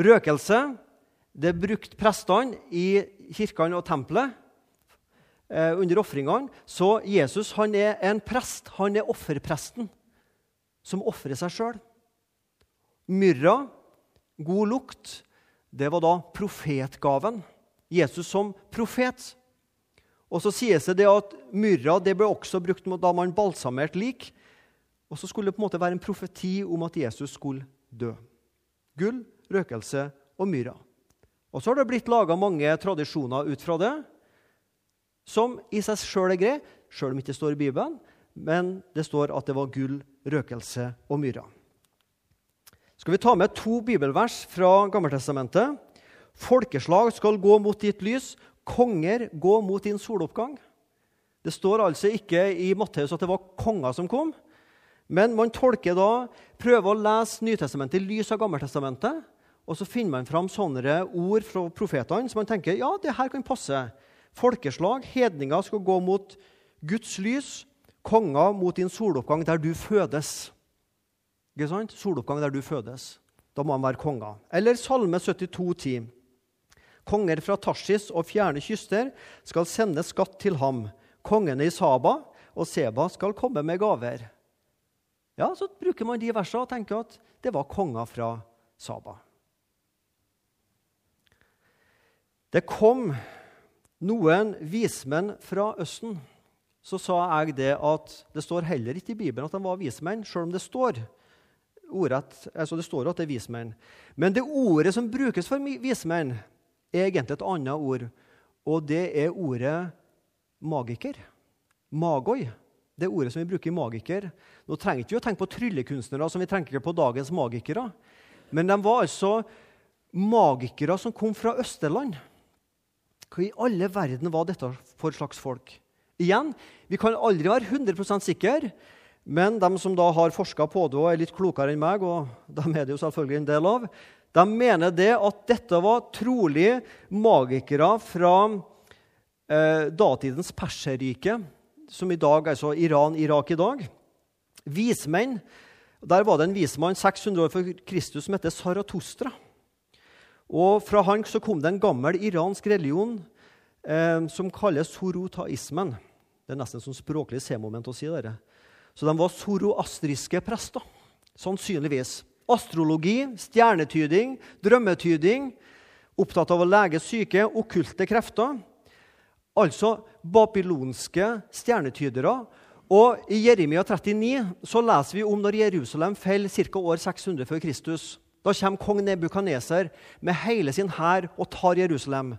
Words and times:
Røkelse 0.00 0.62
det 1.40 1.54
brukte 1.60 1.98
prestene 1.98 2.58
i 2.74 3.02
kirkene 3.36 3.78
og 3.78 3.86
tempelet 3.86 4.32
eh, 5.52 5.76
under 5.78 6.00
ofringene. 6.02 6.50
Så 6.66 6.98
Jesus 7.06 7.52
han 7.58 7.74
er 7.78 8.00
en 8.02 8.20
prest. 8.20 8.72
Han 8.80 8.98
er 8.98 9.08
offerpresten 9.08 9.90
som 10.82 11.04
ofrer 11.06 11.36
seg 11.38 11.52
sjøl. 11.54 11.78
Myrra, 13.10 13.64
god 14.40 14.70
lukt, 14.70 15.20
det 15.70 15.90
var 15.92 16.02
da 16.02 16.16
profetgaven. 16.34 17.40
Jesus 17.90 18.28
som 18.30 18.52
profet. 18.72 19.32
Og 20.30 20.42
så 20.44 20.52
sies 20.54 20.86
det 20.94 21.08
at 21.10 21.34
myrra 21.50 21.98
det 22.02 22.14
ble 22.18 22.28
også 22.30 22.62
brukt 22.62 22.86
da 22.86 23.12
man 23.16 23.34
balsamerte 23.34 23.98
lik. 23.98 24.30
Og 25.10 25.18
så 25.18 25.26
skulle 25.26 25.50
det 25.50 25.56
på 25.56 25.62
en 25.64 25.66
måte 25.66 25.80
være 25.82 25.98
en 25.98 26.02
profeti 26.02 26.60
om 26.62 26.86
at 26.86 26.96
Jesus 26.96 27.34
skulle 27.34 27.66
dø. 27.90 28.12
Gull, 28.98 29.24
røkelse 29.50 30.06
og 30.38 30.48
myrra. 30.48 30.76
Og 31.50 31.62
så 31.62 31.72
har 31.72 31.80
det 31.80 31.88
blitt 31.90 32.10
laga 32.10 32.36
mange 32.38 32.70
tradisjoner 32.78 33.50
ut 33.50 33.62
fra 33.64 33.76
det, 33.80 33.94
som 35.26 35.58
i 35.74 35.82
seg 35.82 35.98
sjøl 35.98 36.34
er 36.34 36.38
greie, 36.38 36.60
sjøl 36.90 37.12
om 37.12 37.18
det 37.18 37.26
ikke 37.26 37.38
står 37.38 37.56
i 37.56 37.62
Bibelen, 37.66 37.98
men 38.38 38.78
det 38.94 39.04
står 39.06 39.34
at 39.34 39.46
det 39.50 39.56
var 39.58 39.70
gull, 39.74 39.98
røkelse 40.30 40.92
og 41.10 41.18
myrra. 41.22 41.42
Skal 43.00 43.16
vi 43.16 43.22
ta 43.22 43.34
med 43.34 43.54
to 43.56 43.80
bibelvers 43.82 44.44
fra 44.52 44.86
Gammeltestamentet? 44.92 45.78
Folkeslag 46.40 47.12
skal 47.12 47.38
gå 47.40 47.58
mot 47.60 47.76
ditt 47.80 48.00
lys, 48.04 48.32
konger 48.64 49.28
gå 49.32 49.58
mot 49.64 49.84
din 49.84 49.98
soloppgang. 50.00 50.54
Det 51.44 51.52
står 51.52 51.82
altså 51.84 52.10
ikke 52.12 52.50
i 52.52 52.72
Matteus 52.76 53.12
at 53.12 53.20
det 53.20 53.28
var 53.28 53.44
konger 53.60 53.92
som 53.96 54.08
kom. 54.08 54.32
Men 55.10 55.34
man 55.34 55.50
tolker 55.50 55.96
da, 55.98 56.28
prøver 56.60 56.92
å 56.92 57.00
lese 57.00 57.44
Nytestamentet 57.44 57.98
i 57.98 58.04
lys 58.04 58.30
av 58.32 58.40
Gammeltestamentet. 58.42 59.24
Og 59.68 59.76
så 59.78 59.86
finner 59.86 60.18
man 60.18 60.28
fram 60.28 60.48
sånne 60.50 61.00
ord 61.06 61.46
fra 61.46 61.64
profetene 61.74 62.30
som 62.30 62.40
man 62.40 62.48
tenker 62.48 62.78
ja, 62.78 62.90
det 63.02 63.16
her 63.16 63.30
kan 63.32 63.44
passe. 63.46 63.88
Folkeslag, 64.36 65.04
hedninger, 65.12 65.62
skal 65.66 65.82
gå 65.84 65.98
mot 66.04 66.36
Guds 66.86 67.18
lys. 67.22 67.50
Konger 68.06 68.54
mot 68.56 68.76
din 68.76 68.88
soloppgang 68.88 69.42
der 69.44 69.60
du 69.60 69.74
fødes. 69.76 70.52
Ikke 71.56 71.68
sant? 71.68 71.92
Soloppgang 71.92 72.40
der 72.40 72.54
du 72.54 72.62
fødes. 72.64 73.18
Da 73.56 73.66
må 73.66 73.74
han 73.74 73.84
være 73.84 74.00
konger. 74.00 74.38
Eller 74.54 74.78
Salme 74.78 75.18
72, 75.20 75.74
10. 75.74 76.08
Konger 77.08 77.40
fra 77.44 77.56
Tarsis 77.56 78.10
og 78.10 78.26
fjerne 78.28 78.62
kyster 78.62 79.10
skal 79.46 79.68
sende 79.68 80.04
skatt 80.06 80.38
til 80.40 80.56
ham. 80.60 80.88
kongene 81.22 81.66
i 81.66 81.70
Saba 81.70 82.22
og 82.56 82.66
Seba 82.66 83.08
skal 83.08 83.34
komme 83.36 83.62
med 83.62 83.78
gaver. 83.78 84.30
Ja, 85.36 85.54
Så 85.54 85.68
bruker 85.68 86.04
man 86.04 86.18
de 86.20 86.32
versene 86.32 86.62
og 86.62 86.68
tenker 86.68 87.00
at 87.00 87.18
det 87.42 87.52
var 87.54 87.64
konger 87.64 88.04
fra 88.06 88.40
Saba. 88.76 89.16
Det 92.50 92.66
kom 92.66 93.14
noen 94.00 94.56
vismenn 94.60 95.36
fra 95.40 95.74
Østen. 95.78 96.18
Så 96.82 96.98
sa 96.98 97.20
jeg 97.44 97.56
det 97.56 97.74
at 97.76 98.12
det 98.34 98.42
står 98.42 98.66
heller 98.68 98.96
ikke 98.96 99.12
i 99.12 99.20
Bibelen 99.26 99.46
at 99.46 99.52
de 99.52 99.60
var 99.62 99.78
vismenn, 99.80 100.24
sjøl 100.24 100.48
om 100.48 100.52
det 100.52 100.62
står 100.64 101.02
ordet, 101.90 102.48
altså 102.54 102.78
det 102.78 102.86
står 102.86 103.10
at 103.10 103.18
det 103.20 103.26
er 103.26 103.34
vismenn. 103.34 103.74
Men 104.16 104.32
det 104.32 104.42
ordet 104.42 104.94
som 104.94 105.10
brukes 105.10 105.48
for 105.48 105.60
vismenn, 105.60 106.36
egentlig 106.92 107.36
et 107.36 107.46
annet 107.46 107.74
ord, 107.74 108.06
og 108.66 108.86
det 108.88 109.04
er 109.18 109.30
ordet 109.34 109.90
magiker. 110.60 111.18
Magoi. 111.90 112.44
Det 113.00 113.08
er 113.08 113.14
ordet 113.16 113.32
som 113.32 113.40
vi 113.40 113.48
bruker 113.54 113.70
i 113.70 113.74
magiker. 113.74 114.28
Nå 114.68 114.76
trenger 114.78 115.04
ikke 115.04 115.14
vi 115.16 115.20
å 115.20 115.24
tenke 115.24 115.40
på 115.40 115.52
tryllekunstnere 115.54 116.28
som 116.30 116.42
vi 116.42 116.50
tenker 116.50 116.82
på 116.84 116.94
dagens 116.94 117.32
magikere. 117.32 117.88
Men 118.52 118.68
de 118.68 118.76
var 118.84 119.06
altså 119.06 119.40
magikere 120.12 120.98
som 121.00 121.14
kom 121.14 121.32
fra 121.36 121.54
Østerland. 121.62 122.18
Hva 123.30 123.46
i 123.46 123.52
alle 123.62 123.88
verden 123.94 124.32
var 124.34 124.48
dette 124.48 124.72
for 124.98 125.14
slags 125.14 125.38
folk? 125.40 125.72
Igjen, 126.20 126.50
vi 126.90 126.98
kan 127.00 127.16
aldri 127.16 127.48
være 127.48 127.70
100 127.70 128.20
sikre, 128.20 128.72
men 129.24 129.58
de 129.62 129.70
som 129.80 129.94
da 129.96 130.10
har 130.12 130.34
forska 130.34 130.66
på 130.68 130.88
det 130.90 130.98
og 130.98 131.08
er 131.08 131.20
litt 131.22 131.32
klokere 131.32 131.72
enn 131.72 131.80
meg, 131.80 132.02
og 132.02 132.28
dem 132.50 132.74
er 132.74 132.84
det 132.84 132.92
jo 132.92 133.00
selvfølgelig 133.00 133.38
en 133.38 133.48
del 133.48 133.68
av, 133.70 133.86
de 134.32 134.44
mener 134.46 134.92
det 134.94 135.10
at 135.16 135.46
dette 135.50 135.78
var 135.82 136.04
trolig 136.14 136.78
magikere 137.10 137.96
fra 138.02 138.34
eh, 139.50 139.88
datidens 139.90 140.52
Perserrike, 140.54 141.40
som 141.90 142.12
i 142.14 142.18
dag, 142.20 142.52
altså 142.52 142.70
Iran, 142.78 143.16
Irak 143.18 143.50
i 143.50 143.58
dag. 143.58 143.82
Vismenn. 144.64 145.40
Der 146.00 146.24
var 146.24 146.38
det 146.38 146.46
en 146.48 146.54
vismann 146.56 146.96
600 146.96 147.42
år 147.44 147.50
før 147.52 147.72
Kristus 147.84 148.28
som 148.28 148.36
het 148.36 148.46
Saratostra. 148.54 149.32
Og 150.50 150.80
Fra 150.82 151.02
han 151.06 151.26
så 151.26 151.42
kom 151.42 151.60
det 151.62 151.74
en 151.74 151.82
gammel 151.82 152.16
iransk 152.22 152.70
religion 152.70 153.18
eh, 153.82 154.22
som 154.30 154.50
kalles 154.54 154.94
sorotaismen. 154.94 155.92
Det 156.46 156.54
er 156.54 156.62
nesten 156.62 156.82
sånn 156.82 156.96
språklig 156.96 157.42
C-moment 157.42 157.90
å 157.90 157.94
si 157.94 158.06
det. 158.06 158.32
Så 158.94 159.06
de 159.06 159.14
var 159.18 159.30
soroastriske 159.34 160.40
prester, 160.42 160.82
sannsynligvis. 161.38 162.20
Astrologi, 162.50 163.24
stjernetyding, 163.38 164.36
drømmetyding. 164.64 165.50
Opptatt 166.20 166.50
av 166.52 166.62
å 166.62 166.68
lege 166.68 167.00
syke, 167.02 167.46
okkulte 167.46 168.06
krefter. 168.08 168.58
Altså 169.58 169.98
babylonske 170.22 171.36
stjernetydere. 171.54 172.34
Og 172.90 173.30
I 173.30 173.38
Jeremia 173.44 173.84
39 173.86 174.66
så 174.66 174.82
leser 174.82 175.20
vi 175.20 175.26
om 175.26 175.38
når 175.38 175.60
Jerusalem 175.60 176.16
faller 176.18 176.50
ca. 176.50 176.78
år 176.78 176.98
600 176.98 177.46
før 177.46 177.62
Kristus. 177.62 178.18
Da 178.44 178.52
kommer 178.56 178.80
kong 178.80 179.02
Nebukaneser 179.04 179.90
med 180.20 180.34
hele 180.42 180.72
sin 180.72 180.88
hær 180.88 181.28
og 181.36 181.50
tar 181.52 181.78
Jerusalem. 181.78 182.34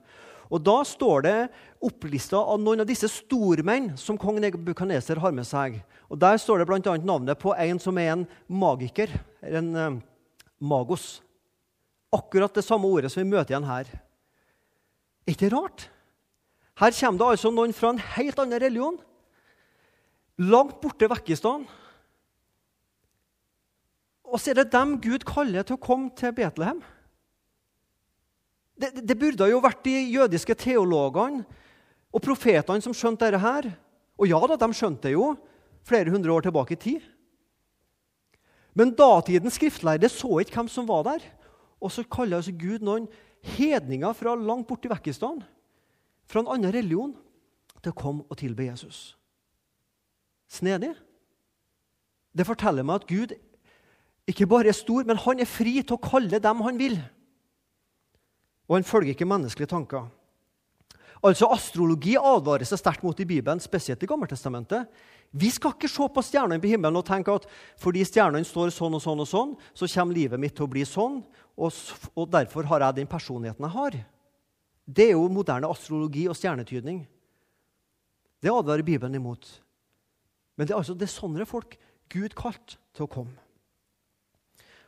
Og 0.51 0.59
Da 0.59 0.81
står 0.83 1.23
det 1.23 1.37
opplista 1.81 2.37
av 2.37 2.59
noen 2.59 2.83
av 2.83 2.89
disse 2.89 3.07
stormenn 3.09 3.93
som 3.97 4.19
kong 4.19 4.41
Nebukaneser 4.43 5.21
har 5.23 5.31
med 5.31 5.47
seg. 5.47 5.79
Og 6.11 6.19
Der 6.19 6.37
står 6.37 6.59
det 6.59 6.67
bl.a. 6.67 6.97
navnet 6.99 7.39
på 7.39 7.55
en 7.55 7.79
som 7.79 7.97
er 7.97 8.11
en 8.11 8.25
magiker, 8.51 9.13
en 9.41 9.71
uh, 9.75 9.99
magos. 10.59 11.21
Akkurat 12.11 12.53
det 12.53 12.65
samme 12.67 12.89
ordet 12.91 13.13
som 13.13 13.23
vi 13.23 13.31
møter 13.31 13.55
igjen 13.55 13.69
her. 13.69 13.87
Er 15.23 15.31
ikke 15.31 15.47
det 15.47 15.53
rart? 15.55 15.87
Her 16.81 16.91
kommer 16.97 17.19
det 17.21 17.29
altså 17.37 17.51
noen 17.53 17.75
fra 17.77 17.93
en 17.93 18.03
helt 18.17 18.39
annen 18.41 18.59
religion. 18.59 18.97
Langt 20.41 20.81
borte 20.83 21.07
vekk 21.07 21.31
i 21.31 21.37
stedet. 21.39 21.77
Og 24.31 24.39
så 24.39 24.51
er 24.51 24.61
det 24.61 24.71
dem 24.71 24.95
Gud 25.03 25.23
kaller 25.27 25.63
til 25.67 25.75
å 25.75 25.83
komme 25.83 26.11
til 26.15 26.31
Betlehem. 26.35 26.79
Det, 28.81 28.89
det, 29.05 29.17
burde 29.19 29.49
jo 29.51 29.61
vært 29.61 29.83
de 29.85 29.93
jødiske 30.09 30.55
teologene 30.57 31.43
og 32.11 32.23
profetene 32.23 32.81
som 32.83 32.95
skjønte 32.95 33.27
dette 33.27 33.41
her. 33.43 33.67
Og 34.17 34.29
ja 34.29 34.39
da, 34.49 34.57
de 34.57 34.77
skjønte 34.77 35.07
det 35.07 35.15
jo 35.15 35.33
flere 35.87 36.13
hundre 36.13 36.33
år 36.33 36.47
tilbake 36.47 36.75
i 36.75 36.81
tid. 36.81 37.05
Men 38.77 38.93
datidens 38.95 39.57
skriftlærde 39.59 40.09
så 40.09 40.39
ikke 40.41 40.57
hvem 40.59 40.71
som 40.71 40.87
var 40.89 41.05
der. 41.07 41.25
Og 41.81 41.91
så 41.93 42.05
kaller 42.05 42.39
altså 42.39 42.53
Gud 42.55 42.83
noen 42.85 43.07
hedninger 43.55 44.13
fra 44.17 44.35
langt 44.37 44.67
borti 44.69 44.89
Vekkistan, 44.91 45.41
fra 46.29 46.43
en 46.43 46.51
annen 46.53 46.73
religion, 46.73 47.15
til 47.81 47.93
å 47.93 47.97
komme 47.97 48.27
og 48.29 48.37
tilbe 48.37 48.67
Jesus. 48.67 49.15
Snedig. 50.51 50.91
Det 52.37 52.45
forteller 52.45 52.85
meg 52.85 53.01
at 53.01 53.07
Gud 53.09 53.33
ikke 54.29 54.47
bare 54.47 54.69
er 54.69 54.77
stor, 54.77 55.03
men 55.07 55.19
han 55.19 55.41
er 55.41 55.49
fri 55.49 55.79
til 55.81 55.97
å 55.97 56.03
kalle 56.03 56.39
dem 56.39 56.61
han 56.63 56.77
vil 56.79 56.99
og 58.71 58.77
han 58.77 58.88
følger 58.88 59.12
ikke 59.12 59.27
menneskelige 59.27 59.67
tanker. 59.67 60.05
Altså 61.21 61.49
Astrologi 61.51 62.13
advarer 62.15 62.63
seg 62.65 62.79
sterkt 62.79 63.03
mot 63.03 63.19
i 63.19 63.27
Bibelen, 63.27 63.60
spesielt 63.60 64.01
i 64.01 64.07
Gammeltestamentet. 64.10 64.88
Vi 65.36 65.49
skal 65.51 65.75
ikke 65.75 65.89
se 65.91 66.07
på 66.07 66.23
stjernene 66.23 66.63
på 66.63 66.71
himmelen 66.71 66.97
og 66.97 67.05
tenke 67.05 67.36
at 67.36 67.43
fordi 67.79 68.05
stjernene 68.07 68.47
står 68.47 68.71
sånn 68.73 68.95
og 68.95 69.03
sånn, 69.03 69.21
og 69.21 69.27
sånn, 69.27 69.51
så 69.75 69.89
kommer 69.91 70.15
livet 70.15 70.39
mitt 70.39 70.55
til 70.55 70.65
å 70.65 70.71
bli 70.71 70.86
sånn, 70.88 71.19
og, 71.60 72.23
derfor 72.31 72.69
har 72.71 72.88
jeg 72.88 73.01
den 73.01 73.12
personligheten 73.12 73.67
jeg 73.67 73.75
har. 73.75 73.97
Det 74.88 75.10
er 75.10 75.13
jo 75.13 75.27
moderne 75.29 75.69
astrologi 75.69 76.23
og 76.31 76.39
stjernetydning. 76.39 77.03
Det 78.41 78.49
advarer 78.49 78.88
Bibelen 78.88 79.19
imot. 79.19 79.49
Men 80.55 80.67
det 80.67 80.73
er 80.73 80.79
altså 80.79 80.95
det 80.97 81.12
sånne 81.12 81.45
folk 81.45 81.75
Gud 82.12 82.34
kalte 82.39 82.79
til 82.95 83.05
å 83.05 83.12
komme. 83.12 83.36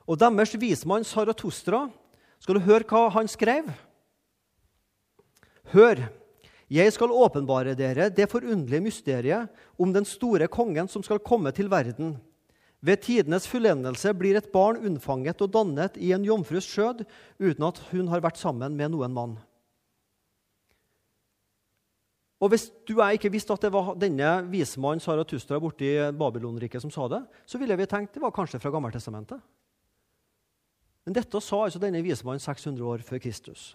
Og 0.07 0.17
deres 0.19 0.55
vismann 0.59 1.05
Saratostra 1.07 1.85
skal 2.43 2.59
du 2.59 2.65
høre 2.65 2.83
hva 2.89 3.07
han 3.15 3.29
skrev? 3.31 3.69
Hør, 5.71 6.01
jeg 6.73 6.91
skal 6.91 7.13
åpenbare 7.15 7.75
dere 7.77 8.09
det 8.11 8.27
forunderlige 8.31 8.83
mysteriet 8.83 9.63
om 9.79 9.93
den 9.95 10.05
store 10.07 10.49
kongen 10.51 10.89
som 10.91 11.05
skal 11.05 11.23
komme 11.23 11.53
til 11.55 11.71
verden. 11.71 12.17
Ved 12.83 12.99
tidenes 13.05 13.47
fullendelse 13.47 14.11
blir 14.19 14.35
et 14.35 14.51
barn 14.51 14.81
unnfanget 14.83 15.39
og 15.45 15.53
dannet 15.53 15.95
i 15.95 16.11
en 16.11 16.25
jomfrus 16.27 16.67
skjød 16.67 17.05
uten 17.39 17.67
at 17.69 17.79
hun 17.93 18.11
har 18.11 18.23
vært 18.25 18.41
sammen 18.41 18.75
med 18.75 18.91
noen 18.91 19.15
mann. 19.15 19.37
Og 22.43 22.51
Hvis 22.51 22.67
du 22.83 22.97
og 22.97 23.05
jeg 23.05 23.21
ikke 23.21 23.31
visste 23.31 23.55
at 23.55 23.63
det 23.63 23.71
var 23.71 23.93
denne 23.95 24.41
vismannen 24.51 24.99
Saratustra 24.99 25.61
borti 25.63 25.95
Babylonriket 26.11 26.83
som 26.83 26.91
sa 26.91 27.07
det, 27.07 27.21
så 27.47 27.55
ville 27.61 27.77
vi 27.79 27.87
tenkt 27.87 28.17
det 28.17 28.23
var 28.25 28.35
kanskje 28.35 28.59
fra 28.59 28.73
Gammeltestamentet. 28.73 29.39
Men 31.03 31.17
dette 31.17 31.41
sa 31.43 31.63
altså 31.65 31.81
denne 31.83 32.03
vismannen 32.03 32.41
600 32.43 32.83
år 32.87 33.03
før 33.05 33.21
Kristus. 33.23 33.73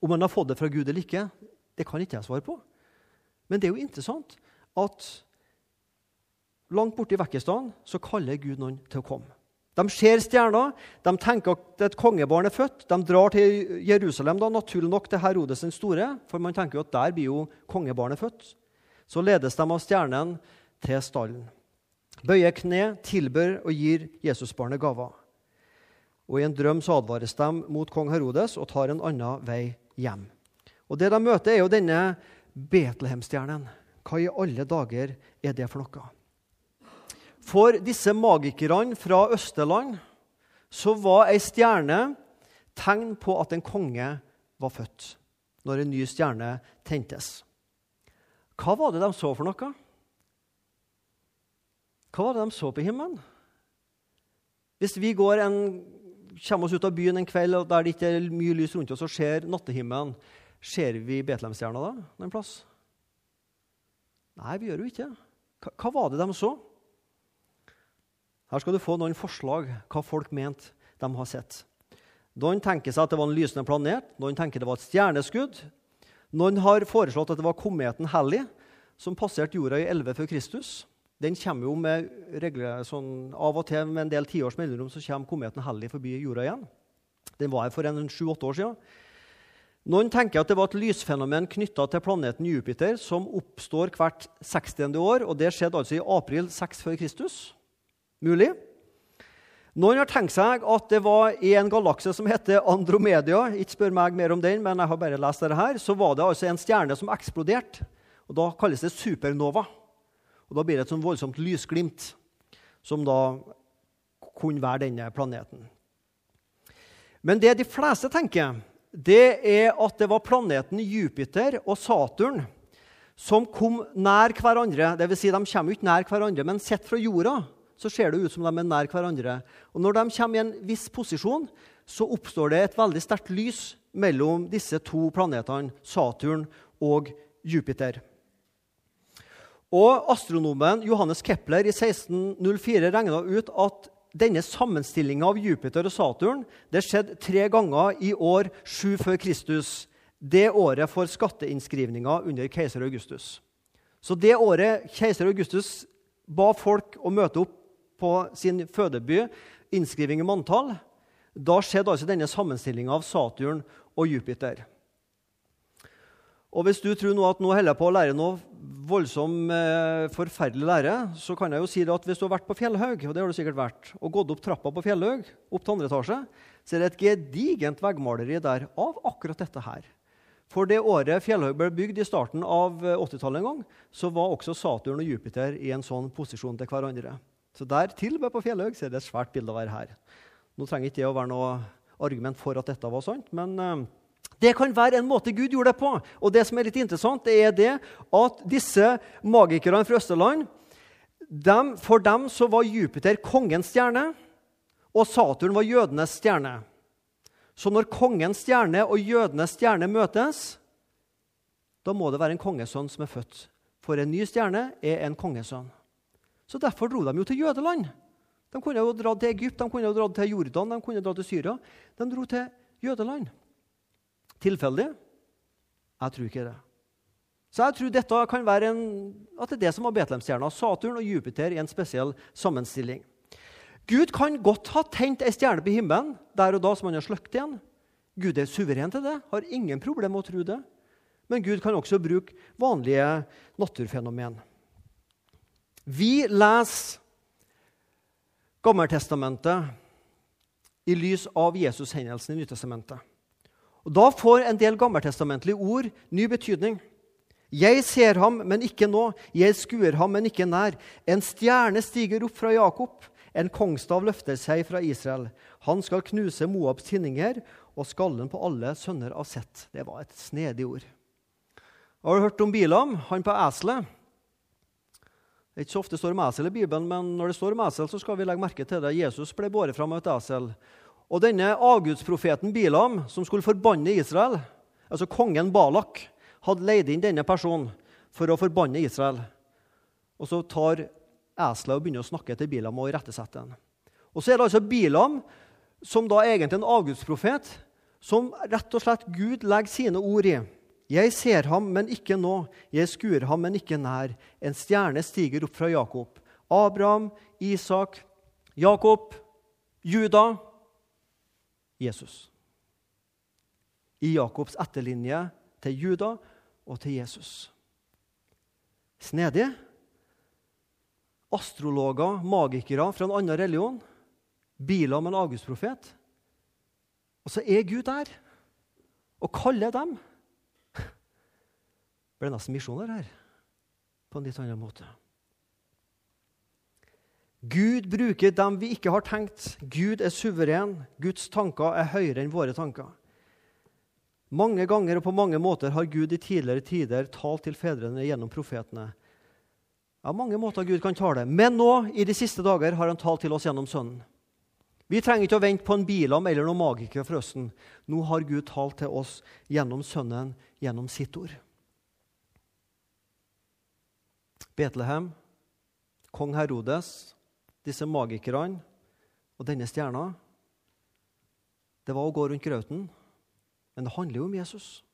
Om 0.00 0.14
han 0.14 0.24
har 0.24 0.32
fått 0.32 0.52
det 0.52 0.58
fra 0.58 0.70
Gud 0.70 0.88
eller 0.88 1.02
ikke, 1.02 1.26
det 1.74 1.86
kan 1.86 2.02
ikke 2.02 2.18
jeg 2.18 2.26
svare 2.26 2.44
på. 2.46 2.56
Men 3.50 3.60
det 3.60 3.68
er 3.68 3.74
jo 3.74 3.82
interessant 3.82 4.36
at 4.80 5.08
langt 6.74 6.96
borte 6.96 7.16
i 7.16 7.20
Vekkestan 7.20 7.72
så 7.86 8.00
kaller 8.02 8.38
Gud 8.40 8.62
noen 8.62 8.78
til 8.90 9.02
å 9.02 9.06
komme. 9.06 9.34
De 9.74 9.82
ser 9.90 10.20
stjerner, 10.22 10.70
de 11.02 11.12
tenker 11.18 11.56
at 11.56 11.82
et 11.88 11.96
kongebarn 11.98 12.46
er 12.46 12.54
født. 12.54 12.86
De 12.86 12.98
drar 13.08 13.34
til 13.34 13.80
Jerusalem, 13.82 14.38
da, 14.38 14.46
naturlig 14.52 14.90
nok 14.92 15.08
til 15.10 15.18
Herodes 15.18 15.64
den 15.66 15.74
store, 15.74 16.12
for 16.30 16.42
man 16.42 16.54
tenker 16.54 16.78
jo 16.78 16.84
at 16.84 16.92
der 16.94 17.14
blir 17.16 17.26
jo 17.32 17.40
kongebarnet 17.70 18.20
født. 18.22 18.52
Så 19.10 19.24
ledes 19.24 19.58
de 19.58 19.66
av 19.66 19.82
stjernen 19.82 20.36
til 20.84 21.02
stallen. 21.02 21.42
Bøyer 22.22 22.54
kne, 22.54 22.94
tilbør 23.02 23.58
og 23.64 23.74
gir 23.74 24.06
Jesusbarnet 24.22 24.80
gaver. 24.80 25.10
Og 26.28 26.40
I 26.40 26.46
en 26.46 26.56
drøm 26.56 26.80
så 26.84 26.98
advares 27.00 27.36
de 27.36 27.48
mot 27.68 27.90
kong 27.92 28.10
Herodes 28.12 28.56
og 28.60 28.68
tar 28.72 28.92
en 28.92 29.02
annen 29.04 29.44
vei 29.44 29.74
hjem. 30.00 30.26
Og 30.88 30.98
Det 30.98 31.10
de 31.10 31.20
møter, 31.20 31.52
er 31.52 31.62
jo 31.62 31.72
denne 31.72 32.16
Betlehemstjernen. 32.54 33.66
Hva 34.04 34.20
i 34.20 34.28
alle 34.28 34.66
dager 34.68 35.14
er 35.42 35.56
det 35.56 35.68
for 35.72 35.82
noe? 35.82 36.10
For 37.44 37.76
disse 37.84 38.12
magikerne 38.16 38.96
fra 38.96 39.26
Østerland 39.34 39.96
så 40.72 40.94
var 40.96 41.30
ei 41.32 41.40
stjerne 41.42 42.14
tegn 42.76 43.14
på 43.20 43.36
at 43.40 43.52
en 43.54 43.64
konge 43.64 44.08
var 44.60 44.72
født, 44.72 45.14
når 45.64 45.82
en 45.82 45.92
ny 45.92 46.04
stjerne 46.08 46.56
tentes. 46.86 47.42
Hva 48.60 48.76
var 48.78 48.94
det 48.94 49.02
de 49.02 49.10
så 49.16 49.32
for 49.34 49.46
noe? 49.46 49.70
Hva 52.14 52.26
var 52.28 52.36
det 52.36 52.46
de 52.46 52.54
så 52.54 52.70
på 52.70 52.84
himmelen? 52.86 53.18
Hvis 54.78 54.96
vi 55.00 55.14
går 55.16 55.42
en 55.42 55.58
kommer 56.42 56.66
oss 56.66 56.74
ut 56.74 56.86
av 56.86 56.94
byen 56.94 57.20
en 57.20 57.28
kveld 57.28 57.58
og 57.58 57.68
der 57.70 57.84
det 57.84 57.94
ikke 57.94 58.10
er 58.10 58.30
mye 58.32 58.56
lys 58.56 58.74
rundt 58.76 58.92
oss, 58.94 59.04
og 59.04 59.12
ser 59.12 59.46
nattehimmelen, 59.48 60.14
ser 60.64 60.96
vi 61.04 61.22
Betlehemstjerna 61.26 61.82
da? 61.82 61.92
noen 62.18 62.32
plass? 62.32 62.62
Nei, 64.40 64.56
vi 64.58 64.70
gjør 64.70 64.82
jo 64.82 64.90
ikke 64.90 65.10
hva, 65.64 65.72
hva 65.80 65.92
var 65.94 66.10
det 66.12 66.20
de 66.20 66.34
så? 66.36 66.54
Her 68.52 68.62
skal 68.62 68.76
du 68.76 68.82
få 68.82 68.96
noen 69.00 69.16
forslag 69.16 69.70
hva 69.92 70.02
folk 70.04 70.32
mente 70.34 70.74
de 71.00 71.08
har 71.16 71.28
sett. 71.28 71.62
Noen 72.38 72.60
tenker 72.62 72.94
seg 72.94 73.06
at 73.06 73.12
det 73.12 73.18
var 73.20 73.30
en 73.30 73.36
lysende 73.36 73.66
planet, 73.66 74.06
noen 74.18 74.36
tenker 74.38 74.62
det 74.62 74.68
var 74.68 74.80
et 74.80 74.86
stjerneskudd. 74.86 75.60
Noen 76.34 76.58
har 76.64 76.86
foreslått 76.88 77.30
at 77.30 77.38
det 77.38 77.46
var 77.46 77.58
kometen 77.58 78.10
Halley. 78.10 78.44
som 78.96 79.16
passerte 79.18 79.56
jorda 79.58 79.80
i 79.82 79.88
11 79.90 80.14
før 80.14 80.26
Kristus. 80.30 80.86
Den 81.24 81.36
kommer 81.38 81.70
jo 81.70 81.74
med 81.78 82.10
regler, 82.42 82.82
sånn, 82.84 83.32
Av 83.32 83.56
og 83.56 83.64
til 83.70 83.88
med 83.88 84.06
en 84.06 84.12
del 84.12 84.26
tiårs 84.28 84.58
mellomrom 84.60 84.90
så 84.92 85.00
kommer 85.06 85.30
kometen 85.30 85.64
Halley 85.64 85.88
forbi 85.88 86.18
jorda 86.20 86.44
igjen. 86.44 86.66
Den 87.40 87.52
var 87.52 87.64
her 87.64 87.72
for 87.74 87.88
en 87.88 88.10
sju-åtte 88.12 88.48
år 88.50 88.58
siden. 88.58 88.76
Noen 89.84 90.08
tenker 90.12 90.40
at 90.40 90.48
det 90.48 90.56
var 90.56 90.70
et 90.70 90.78
lysfenomen 90.80 91.48
knytta 91.50 91.84
til 91.92 92.00
planeten 92.04 92.46
Jupiter 92.48 92.96
som 93.00 93.26
oppstår 93.36 93.92
hvert 93.96 94.28
60. 94.40 94.96
år. 94.96 95.24
og 95.28 95.36
Det 95.36 95.50
skjedde 95.52 95.80
altså 95.80 95.98
i 95.98 96.04
april 96.04 96.48
6 96.48 96.84
før 96.86 96.96
Kristus. 97.00 97.36
Mulig. 98.24 98.52
Noen 99.76 100.00
har 100.00 100.08
tenkt 100.08 100.32
seg 100.32 100.64
at 100.64 100.88
det 100.88 101.02
var 101.04 101.36
i 101.42 101.52
en 101.58 101.68
galakse 101.68 102.14
som 102.16 102.28
heter 102.30 102.64
Andromedia. 102.70 103.48
Ikke 103.52 103.76
spør 103.76 103.96
meg 103.96 104.16
mer 104.16 104.32
om 104.32 104.40
den, 104.40 104.62
men 104.64 104.80
jeg 104.80 104.92
har 104.92 105.00
bare 105.00 105.20
lest 105.20 105.44
dette 105.44 105.58
her. 105.58 105.80
Så 105.82 105.96
var 105.98 106.16
det 106.16 106.24
altså 106.24 106.48
en 106.48 106.60
stjerne 106.60 106.96
som 106.96 107.12
eksploderte. 107.12 107.84
og 108.28 108.38
Da 108.38 108.50
kalles 108.60 108.84
det 108.86 108.92
supernova. 108.94 109.66
Og 110.50 110.56
Da 110.56 110.64
blir 110.64 110.76
det 110.76 110.86
et 110.86 110.92
sånn 110.92 111.04
voldsomt 111.04 111.38
lysglimt, 111.40 112.12
som 112.84 113.04
da 113.06 113.38
kunne 114.34 114.62
være 114.62 114.84
denne 114.86 115.08
planeten. 115.14 115.64
Men 117.24 117.40
det 117.40 117.56
de 117.56 117.64
fleste 117.64 118.10
tenker, 118.12 118.58
det 118.92 119.40
er 119.40 119.72
at 119.72 119.98
det 119.98 120.10
var 120.10 120.22
planeten 120.22 120.82
Jupiter 120.82 121.56
og 121.64 121.78
Saturn 121.80 122.44
som 123.16 123.46
kom 123.46 123.80
nær 123.94 124.34
hverandre. 124.36 124.94
Det 124.98 125.08
vil 125.10 125.18
si, 125.18 125.30
de 125.30 125.40
kommer 125.46 125.74
ikke 125.74 125.86
nær 125.86 126.06
hverandre, 126.08 126.46
men 126.46 126.62
sett 126.62 126.84
fra 126.86 126.98
jorda 126.98 127.40
så 127.78 127.90
ser 127.90 128.12
det 128.12 128.22
ut 128.22 128.32
som 128.32 128.46
de 128.46 128.50
er 128.52 128.66
nær 128.66 128.90
hverandre. 128.90 129.40
Og 129.74 129.82
Når 129.82 129.96
de 129.96 130.04
kommer 130.16 130.36
i 130.36 130.42
en 130.44 130.54
viss 130.66 130.88
posisjon, 130.88 131.48
så 131.86 132.06
oppstår 132.08 132.52
det 132.52 132.60
et 132.62 132.78
veldig 132.78 133.02
sterkt 133.02 133.30
lys 133.34 133.74
mellom 133.92 134.48
disse 134.50 134.78
to 134.82 135.08
planetene, 135.14 135.72
Saturn 135.82 136.46
og 136.82 137.10
Jupiter. 137.44 138.00
Og 139.74 140.06
Astronomen 140.12 140.84
Johannes 140.86 141.22
Kepler 141.24 141.66
i 141.66 141.72
1604 141.74 142.92
regna 142.94 143.18
ut 143.26 143.48
at 143.58 143.88
denne 144.14 144.42
sammenstillinga 144.46 145.26
av 145.26 145.40
Jupiter 145.42 145.88
og 145.88 145.90
Saturn 145.90 146.44
det 146.70 146.84
skjedde 146.86 147.16
tre 147.18 147.48
ganger 147.50 147.98
i 147.98 148.12
år 148.14 148.52
7 148.62 148.94
før 149.02 149.18
Kristus. 149.18 149.88
Det 150.20 150.46
året 150.54 150.86
for 150.92 151.10
skatteinnskrivninga 151.10 152.20
under 152.22 152.46
keiser 152.52 152.84
Augustus. 152.86 153.40
Så 153.98 154.14
det 154.14 154.36
året 154.38 154.86
keiser 154.94 155.26
Augustus 155.26 155.88
ba 156.24 156.52
folk 156.54 156.94
å 157.02 157.10
møte 157.10 157.42
opp 157.42 157.58
på 157.98 158.12
sin 158.38 158.62
fødeby, 158.70 159.24
innskriving 159.74 160.22
i 160.22 160.26
manntall, 160.28 160.76
da 161.34 161.58
skjedde 161.58 161.90
altså 161.90 162.06
denne 162.06 162.30
sammenstillinga 162.30 162.94
av 162.94 163.02
Saturn 163.06 163.64
og 163.98 164.06
Jupiter. 164.06 164.62
Og 166.54 166.62
Hvis 166.68 166.78
du 166.78 166.92
tror 166.94 167.16
nå 167.18 167.24
at 167.26 167.40
nå 167.42 167.50
holder 167.50 167.72
jeg 167.72 167.78
på 167.80 167.86
å 167.88 167.94
lære 167.96 168.14
noe 168.14 168.36
voldsom, 168.86 169.48
eh, 169.50 170.04
forferdelig 170.14 170.66
lære, 170.68 170.92
så 171.18 171.34
kan 171.34 171.50
jeg 171.50 171.64
jo 171.64 171.66
si 171.66 171.82
det 171.82 171.94
at 171.94 172.04
hvis 172.06 172.20
du 172.20 172.28
har 172.28 172.36
vært 172.36 172.46
på 172.46 172.54
Fjellhaug, 172.54 173.00
og 173.08 173.14
det 173.14 173.22
har 173.22 173.26
du 173.26 173.34
sikkert 173.34 173.58
vært, 173.58 173.90
og 173.98 174.12
gått 174.12 174.30
opp 174.30 174.42
trappa 174.44 174.70
på 174.70 174.84
Fjellhaug, 174.84 175.24
opp 175.50 175.64
til 175.64 175.72
andre 175.74 175.88
etasje, 175.88 176.18
så 176.62 176.76
er 176.76 176.84
det 176.84 176.92
et 176.92 177.00
gedigent 177.00 177.82
veggmaleri 177.82 178.38
der 178.44 178.68
av 178.78 179.00
akkurat 179.02 179.40
dette 179.42 179.64
her. 179.66 179.82
For 180.46 180.70
det 180.70 180.78
året 180.78 181.24
Fjellhaug 181.24 181.56
ble 181.58 181.72
bygd, 181.74 181.98
i 181.98 182.06
starten 182.06 182.46
av 182.46 182.78
80-tallet 182.84 183.42
en 183.42 183.48
gang, 183.48 183.64
så 183.90 184.12
var 184.14 184.30
også 184.36 184.54
Saturn 184.54 185.02
og 185.02 185.10
Jupiter 185.10 185.58
i 185.58 185.74
en 185.74 185.82
sånn 185.82 186.06
posisjon 186.14 186.60
til 186.60 186.70
hverandre. 186.70 187.16
Så 187.56 187.66
der 187.66 187.90
til 187.98 188.14
og 188.14 188.28
med 188.28 188.30
på 188.30 188.44
Fjellhaug 188.44 188.78
er 188.78 188.94
det 188.94 189.02
et 189.02 189.08
svært 189.08 189.34
bilde 189.34 189.50
å 189.50 189.58
være 189.58 189.74
her. 189.74 189.96
Nå 190.54 190.70
trenger 190.70 190.92
ikke 190.92 191.02
det 191.02 191.10
å 191.10 191.16
være 191.18 191.32
noe 191.34 191.52
argument 191.98 192.38
for 192.38 192.54
at 192.60 192.70
dette 192.70 192.94
var 192.94 193.02
sant, 193.02 193.26
men 193.34 193.58
eh, 193.58 193.86
det 194.40 194.52
kan 194.56 194.74
være 194.76 194.98
en 194.98 195.08
måte 195.08 195.32
Gud 195.32 195.52
gjorde 195.52 195.72
det 195.72 195.80
på. 195.80 195.90
Og 196.20 196.32
det 196.32 196.44
som 196.46 196.58
er 196.58 196.68
litt 196.68 196.76
interessant, 196.80 197.24
det 197.24 197.36
er 197.46 197.54
det 197.54 197.72
at 197.78 198.42
disse 198.50 198.96
magikerne 199.22 199.84
fra 199.86 200.00
Østerland 200.00 200.46
dem, 201.28 201.76
For 201.80 201.98
dem 201.98 202.28
så 202.28 202.46
var 202.46 202.66
Jupiter 202.68 203.16
kongens 203.16 203.70
stjerne, 203.72 204.12
og 204.94 205.06
Saturn 205.08 205.54
var 205.56 205.64
jødenes 205.66 206.18
stjerne. 206.20 206.58
Så 207.56 207.70
når 207.70 207.88
kongens 207.90 208.42
stjerne 208.44 208.84
og 208.84 209.00
jødenes 209.00 209.54
stjerne 209.56 209.88
møtes, 209.90 210.58
da 211.84 211.94
må 211.94 212.10
det 212.10 212.20
være 212.20 212.36
en 212.36 212.42
kongesønn 212.42 212.90
som 212.90 213.04
er 213.04 213.10
født. 213.10 213.48
For 213.84 214.00
en 214.00 214.10
ny 214.10 214.24
stjerne 214.28 214.72
er 214.82 215.04
en 215.06 215.16
kongesønn. 215.18 215.70
Så 216.46 216.60
Derfor 216.60 216.88
dro 216.88 217.02
de 217.04 217.16
jo 217.16 217.24
til 217.24 217.40
jødeland. 217.44 217.88
De 218.52 218.60
kunne 218.62 218.78
jo 218.78 218.92
dra 218.92 219.14
til 219.18 219.32
Egypt, 219.32 219.58
de 219.58 219.70
kunne 219.70 219.88
jo 219.88 219.94
dra 219.96 220.08
til 220.14 220.30
Jordan, 220.30 220.76
de 220.76 220.80
kunne 220.84 221.02
dra 221.02 221.14
til 221.14 221.26
Syria. 221.26 221.56
De 221.98 222.06
dro 222.10 222.24
til 222.24 222.46
jødeland. 222.84 223.28
Tilfeldig? 224.44 224.90
Jeg 226.04 226.14
tror 226.14 226.28
ikke 226.28 226.46
det. 226.50 226.54
Så 227.54 227.62
jeg 227.62 227.76
tror 227.78 227.90
dette 227.94 228.20
kan 228.28 228.46
være 228.46 228.70
en, 228.72 228.80
at 229.38 229.50
det 229.52 229.60
er 229.60 229.66
det 229.68 229.74
som 229.76 229.86
var 229.86 229.94
Betlehemstjerna. 229.94 230.50
Saturn 230.50 230.98
og 230.98 231.06
Jupiter 231.06 231.54
i 231.54 231.60
en 231.62 231.70
spesiell 231.70 232.10
sammenstilling. 232.34 233.04
Gud 233.86 234.10
kan 234.16 234.36
godt 234.42 234.72
ha 234.74 234.82
tent 234.90 235.22
ei 235.22 235.32
stjerne 235.32 235.62
på 235.62 235.74
himmelen 235.76 236.14
der 236.36 236.56
og 236.56 236.64
da 236.64 236.72
som 236.74 236.88
han 236.88 236.98
har 236.98 237.04
sløkt 237.04 237.36
igjen. 237.36 237.58
Gud 238.20 238.38
er 238.38 238.48
suveren 238.50 238.92
til 238.94 239.04
det, 239.04 239.18
har 239.30 239.46
ingen 239.50 239.80
problem 239.82 240.14
med 240.14 240.24
å 240.24 240.28
tro 240.28 240.42
det. 240.46 240.58
Men 241.30 241.42
Gud 241.44 241.62
kan 241.64 241.76
også 241.76 241.98
bruke 242.02 242.34
vanlige 242.60 243.24
naturfenomen. 243.60 244.36
Vi 245.84 246.26
leser 246.28 247.00
Gammeltestamentet 248.64 249.68
i 250.88 250.94
lys 250.96 251.26
av 251.36 251.56
Jesus-hendelsen 251.56 252.32
i 252.32 252.38
Nytestamentet. 252.40 252.96
Og 253.84 253.92
Da 253.92 254.08
får 254.10 254.48
en 254.48 254.58
del 254.60 254.76
gammeltestamentlige 254.80 255.56
ord 255.56 255.90
ny 256.10 256.26
betydning. 256.30 256.78
Jeg 257.54 257.84
ser 257.86 258.18
ham, 258.18 258.40
men 258.42 258.64
ikke 258.66 258.88
nå. 258.90 259.12
Jeg 259.36 259.54
skuer 259.54 259.94
ham, 260.00 260.10
men 260.16 260.26
ikke 260.26 260.46
nær. 260.48 260.74
En 261.06 261.22
stjerne 261.22 261.82
stiger 261.84 262.24
opp 262.26 262.34
fra 262.34 262.50
Jakob. 262.54 263.04
En 263.34 263.50
kongstav 263.50 264.02
løfter 264.06 264.38
seg 264.38 264.64
fra 264.66 264.80
Israel. 264.82 265.28
Han 265.66 265.82
skal 265.82 266.02
knuse 266.06 266.48
Moabs 266.50 266.88
tinninger 266.88 267.42
og 267.74 267.86
skallen 267.86 268.30
på 268.30 268.40
alle 268.46 268.74
sønner 268.78 269.14
av 269.14 269.26
Sett. 269.28 269.68
Det 269.74 269.84
var 269.86 270.02
et 270.02 270.16
snedig 270.18 270.66
ord. 270.66 270.86
Har 272.04 272.16
du 272.18 272.26
hørt 272.26 272.42
om 272.44 272.52
Bilam, 272.52 272.96
han 273.08 273.24
på 273.24 273.34
eselet? 273.46 273.86
Det 275.54 275.62
er 275.62 275.66
ikke 275.68 275.76
så 275.76 275.84
ofte 275.84 275.94
det 275.94 276.02
står 276.02 276.14
om 276.16 276.22
esel 276.24 276.48
i 276.50 276.54
Bibelen, 276.54 276.86
men 276.90 277.12
når 277.14 277.30
det 277.30 277.36
står 277.38 277.54
om 277.54 277.60
esel, 277.62 277.86
så 277.86 278.00
skal 278.02 278.18
vi 278.18 278.26
legge 278.26 278.42
merke 278.42 278.66
til 278.66 278.82
det. 278.82 278.96
Jesus 278.98 279.30
ble 279.38 279.46
båret 279.54 279.76
fram 279.76 279.94
av 279.94 280.02
et 280.02 280.10
esel. 280.10 280.48
Og 281.12 281.20
denne 281.22 281.52
avgudsprofeten 281.52 282.52
Bilam, 282.54 283.02
som 283.08 283.26
skulle 283.26 283.44
forbanne 283.44 283.92
Israel, 283.92 284.38
altså 284.88 285.08
kongen 285.10 285.52
Balak, 285.52 286.00
hadde 286.44 286.66
leid 286.66 286.90
inn 286.92 287.02
denne 287.04 287.24
personen 287.26 287.70
for 288.14 288.30
å 288.30 288.38
forbanne 288.40 288.80
Israel. 288.84 289.20
Og 290.20 290.30
så 290.30 290.40
tar 290.48 290.86
eselet 291.34 291.76
og 291.76 291.84
begynner 291.84 292.04
å 292.04 292.08
snakke 292.08 292.36
til 292.38 292.50
Bilam 292.50 292.78
og 292.78 292.90
irettesette 292.90 293.42
ham. 293.42 293.54
Og 294.14 294.22
så 294.22 294.32
er 294.32 294.38
det 294.38 294.48
altså 294.48 294.62
Bilam, 294.62 295.20
som 295.84 296.08
da 296.08 296.22
egentlig 296.24 296.56
er 296.56 296.62
en 296.62 296.72
avgudsprofet, 296.76 297.48
som 298.04 298.30
rett 298.52 298.76
og 298.76 298.84
slett 298.84 299.06
Gud 299.12 299.44
legger 299.48 299.72
sine 299.72 300.00
ord 300.00 300.28
i. 300.28 300.38
Jeg 300.92 301.12
ser 301.16 301.48
ham, 301.48 301.70
men 301.72 301.88
ikke 301.92 302.16
nå. 302.20 302.44
Jeg 302.74 302.90
skuer 302.92 303.24
ham, 303.28 303.40
men 303.46 303.56
ikke 303.56 303.80
nær. 303.80 304.12
En 304.44 304.56
stjerne 304.56 305.00
stiger 305.02 305.46
opp 305.46 305.56
fra 305.56 305.70
Jakob. 305.72 306.20
Abraham, 306.52 307.08
Isak, 307.40 308.02
Jakob, 308.54 309.14
Juda 309.82 310.34
Jesus. 311.84 312.28
I 314.04 314.14
Jakobs 314.16 314.56
etterlinje 314.60 315.26
til 315.64 315.78
Juda 315.86 316.14
og 316.64 316.80
til 316.80 316.98
Jesus. 316.98 317.50
Snedig. 319.00 319.46
Astrologer, 321.34 322.22
magikere 322.22 322.86
fra 322.94 323.08
en 323.08 323.14
annen 323.18 323.38
religion. 323.38 323.78
Bilam, 324.56 325.08
en 325.08 325.18
augustprofet. 325.18 325.90
Og 327.24 327.32
så 327.32 327.42
er 327.42 327.64
Gud 327.66 327.82
der 327.86 328.10
og 329.24 329.32
kaller 329.32 329.72
dem. 329.74 329.96
Det 330.76 332.22
ble 332.22 332.30
nesten 332.32 332.54
misjoner 332.54 332.92
her 332.92 333.08
på 334.12 334.20
en 334.20 334.28
litt 334.28 334.38
annen 334.38 334.60
måte. 334.60 334.86
Gud 337.44 337.90
bruker 337.92 338.32
dem 338.32 338.56
vi 338.60 338.70
ikke 338.72 338.92
har 338.94 339.04
tenkt. 339.04 339.54
Gud 339.60 340.00
er 340.00 340.12
suveren. 340.12 340.78
Guds 341.02 341.26
tanker 341.28 341.76
er 341.76 341.90
høyere 341.92 342.22
enn 342.22 342.32
våre 342.32 342.54
tanker. 342.56 342.88
Mange 344.34 344.64
ganger 344.66 344.98
og 344.98 345.04
på 345.04 345.12
mange 345.14 345.38
måter 345.38 345.74
har 345.74 345.90
Gud 345.90 346.12
i 346.14 346.18
tidligere 346.18 346.64
tider 346.64 347.10
talt 347.12 347.44
til 347.44 347.56
fedrene 347.58 348.06
gjennom 348.06 348.32
profetene. 348.32 348.88
Ja, 350.04 350.12
mange 350.12 350.38
måter 350.40 350.66
Gud 350.66 350.82
kan 350.82 350.96
tale, 350.96 351.24
men 351.24 351.56
nå, 351.56 351.70
i 351.94 352.04
de 352.04 352.16
siste 352.16 352.42
dager, 352.44 352.74
har 352.76 352.90
han 352.90 352.98
talt 353.00 353.22
til 353.24 353.32
oss 353.32 353.46
gjennom 353.46 353.68
Sønnen. 353.68 354.02
Vi 354.92 355.00
trenger 355.00 355.24
ikke 355.24 355.38
å 355.38 355.44
vente 355.44 355.64
på 355.64 355.76
en 355.78 355.86
bilam 355.88 356.26
eller 356.28 356.44
noen 356.44 356.60
magiker 356.60 357.06
fra 357.08 357.22
Østen. 357.22 357.46
Nå 357.88 358.02
har 358.10 358.26
Gud 358.28 358.44
talt 358.50 358.76
til 358.82 358.92
oss 358.92 359.22
gjennom 359.48 359.80
Sønnen, 359.86 360.34
gjennom 360.60 360.90
sitt 360.92 361.16
ord. 361.16 361.32
Betlehem, 364.58 365.08
kong 366.14 366.36
Herodes, 366.36 367.13
disse 367.64 367.86
magikerne 367.88 368.60
og 369.38 369.48
denne 369.48 369.66
stjerna, 369.68 370.08
det 371.84 371.94
var 371.96 372.06
å 372.06 372.14
gå 372.14 372.28
rundt 372.30 372.44
grauten. 372.44 372.86
Men 373.74 373.86
det 373.86 373.94
handler 373.96 374.20
jo 374.20 374.26
om 374.28 374.36
Jesus. 374.36 374.84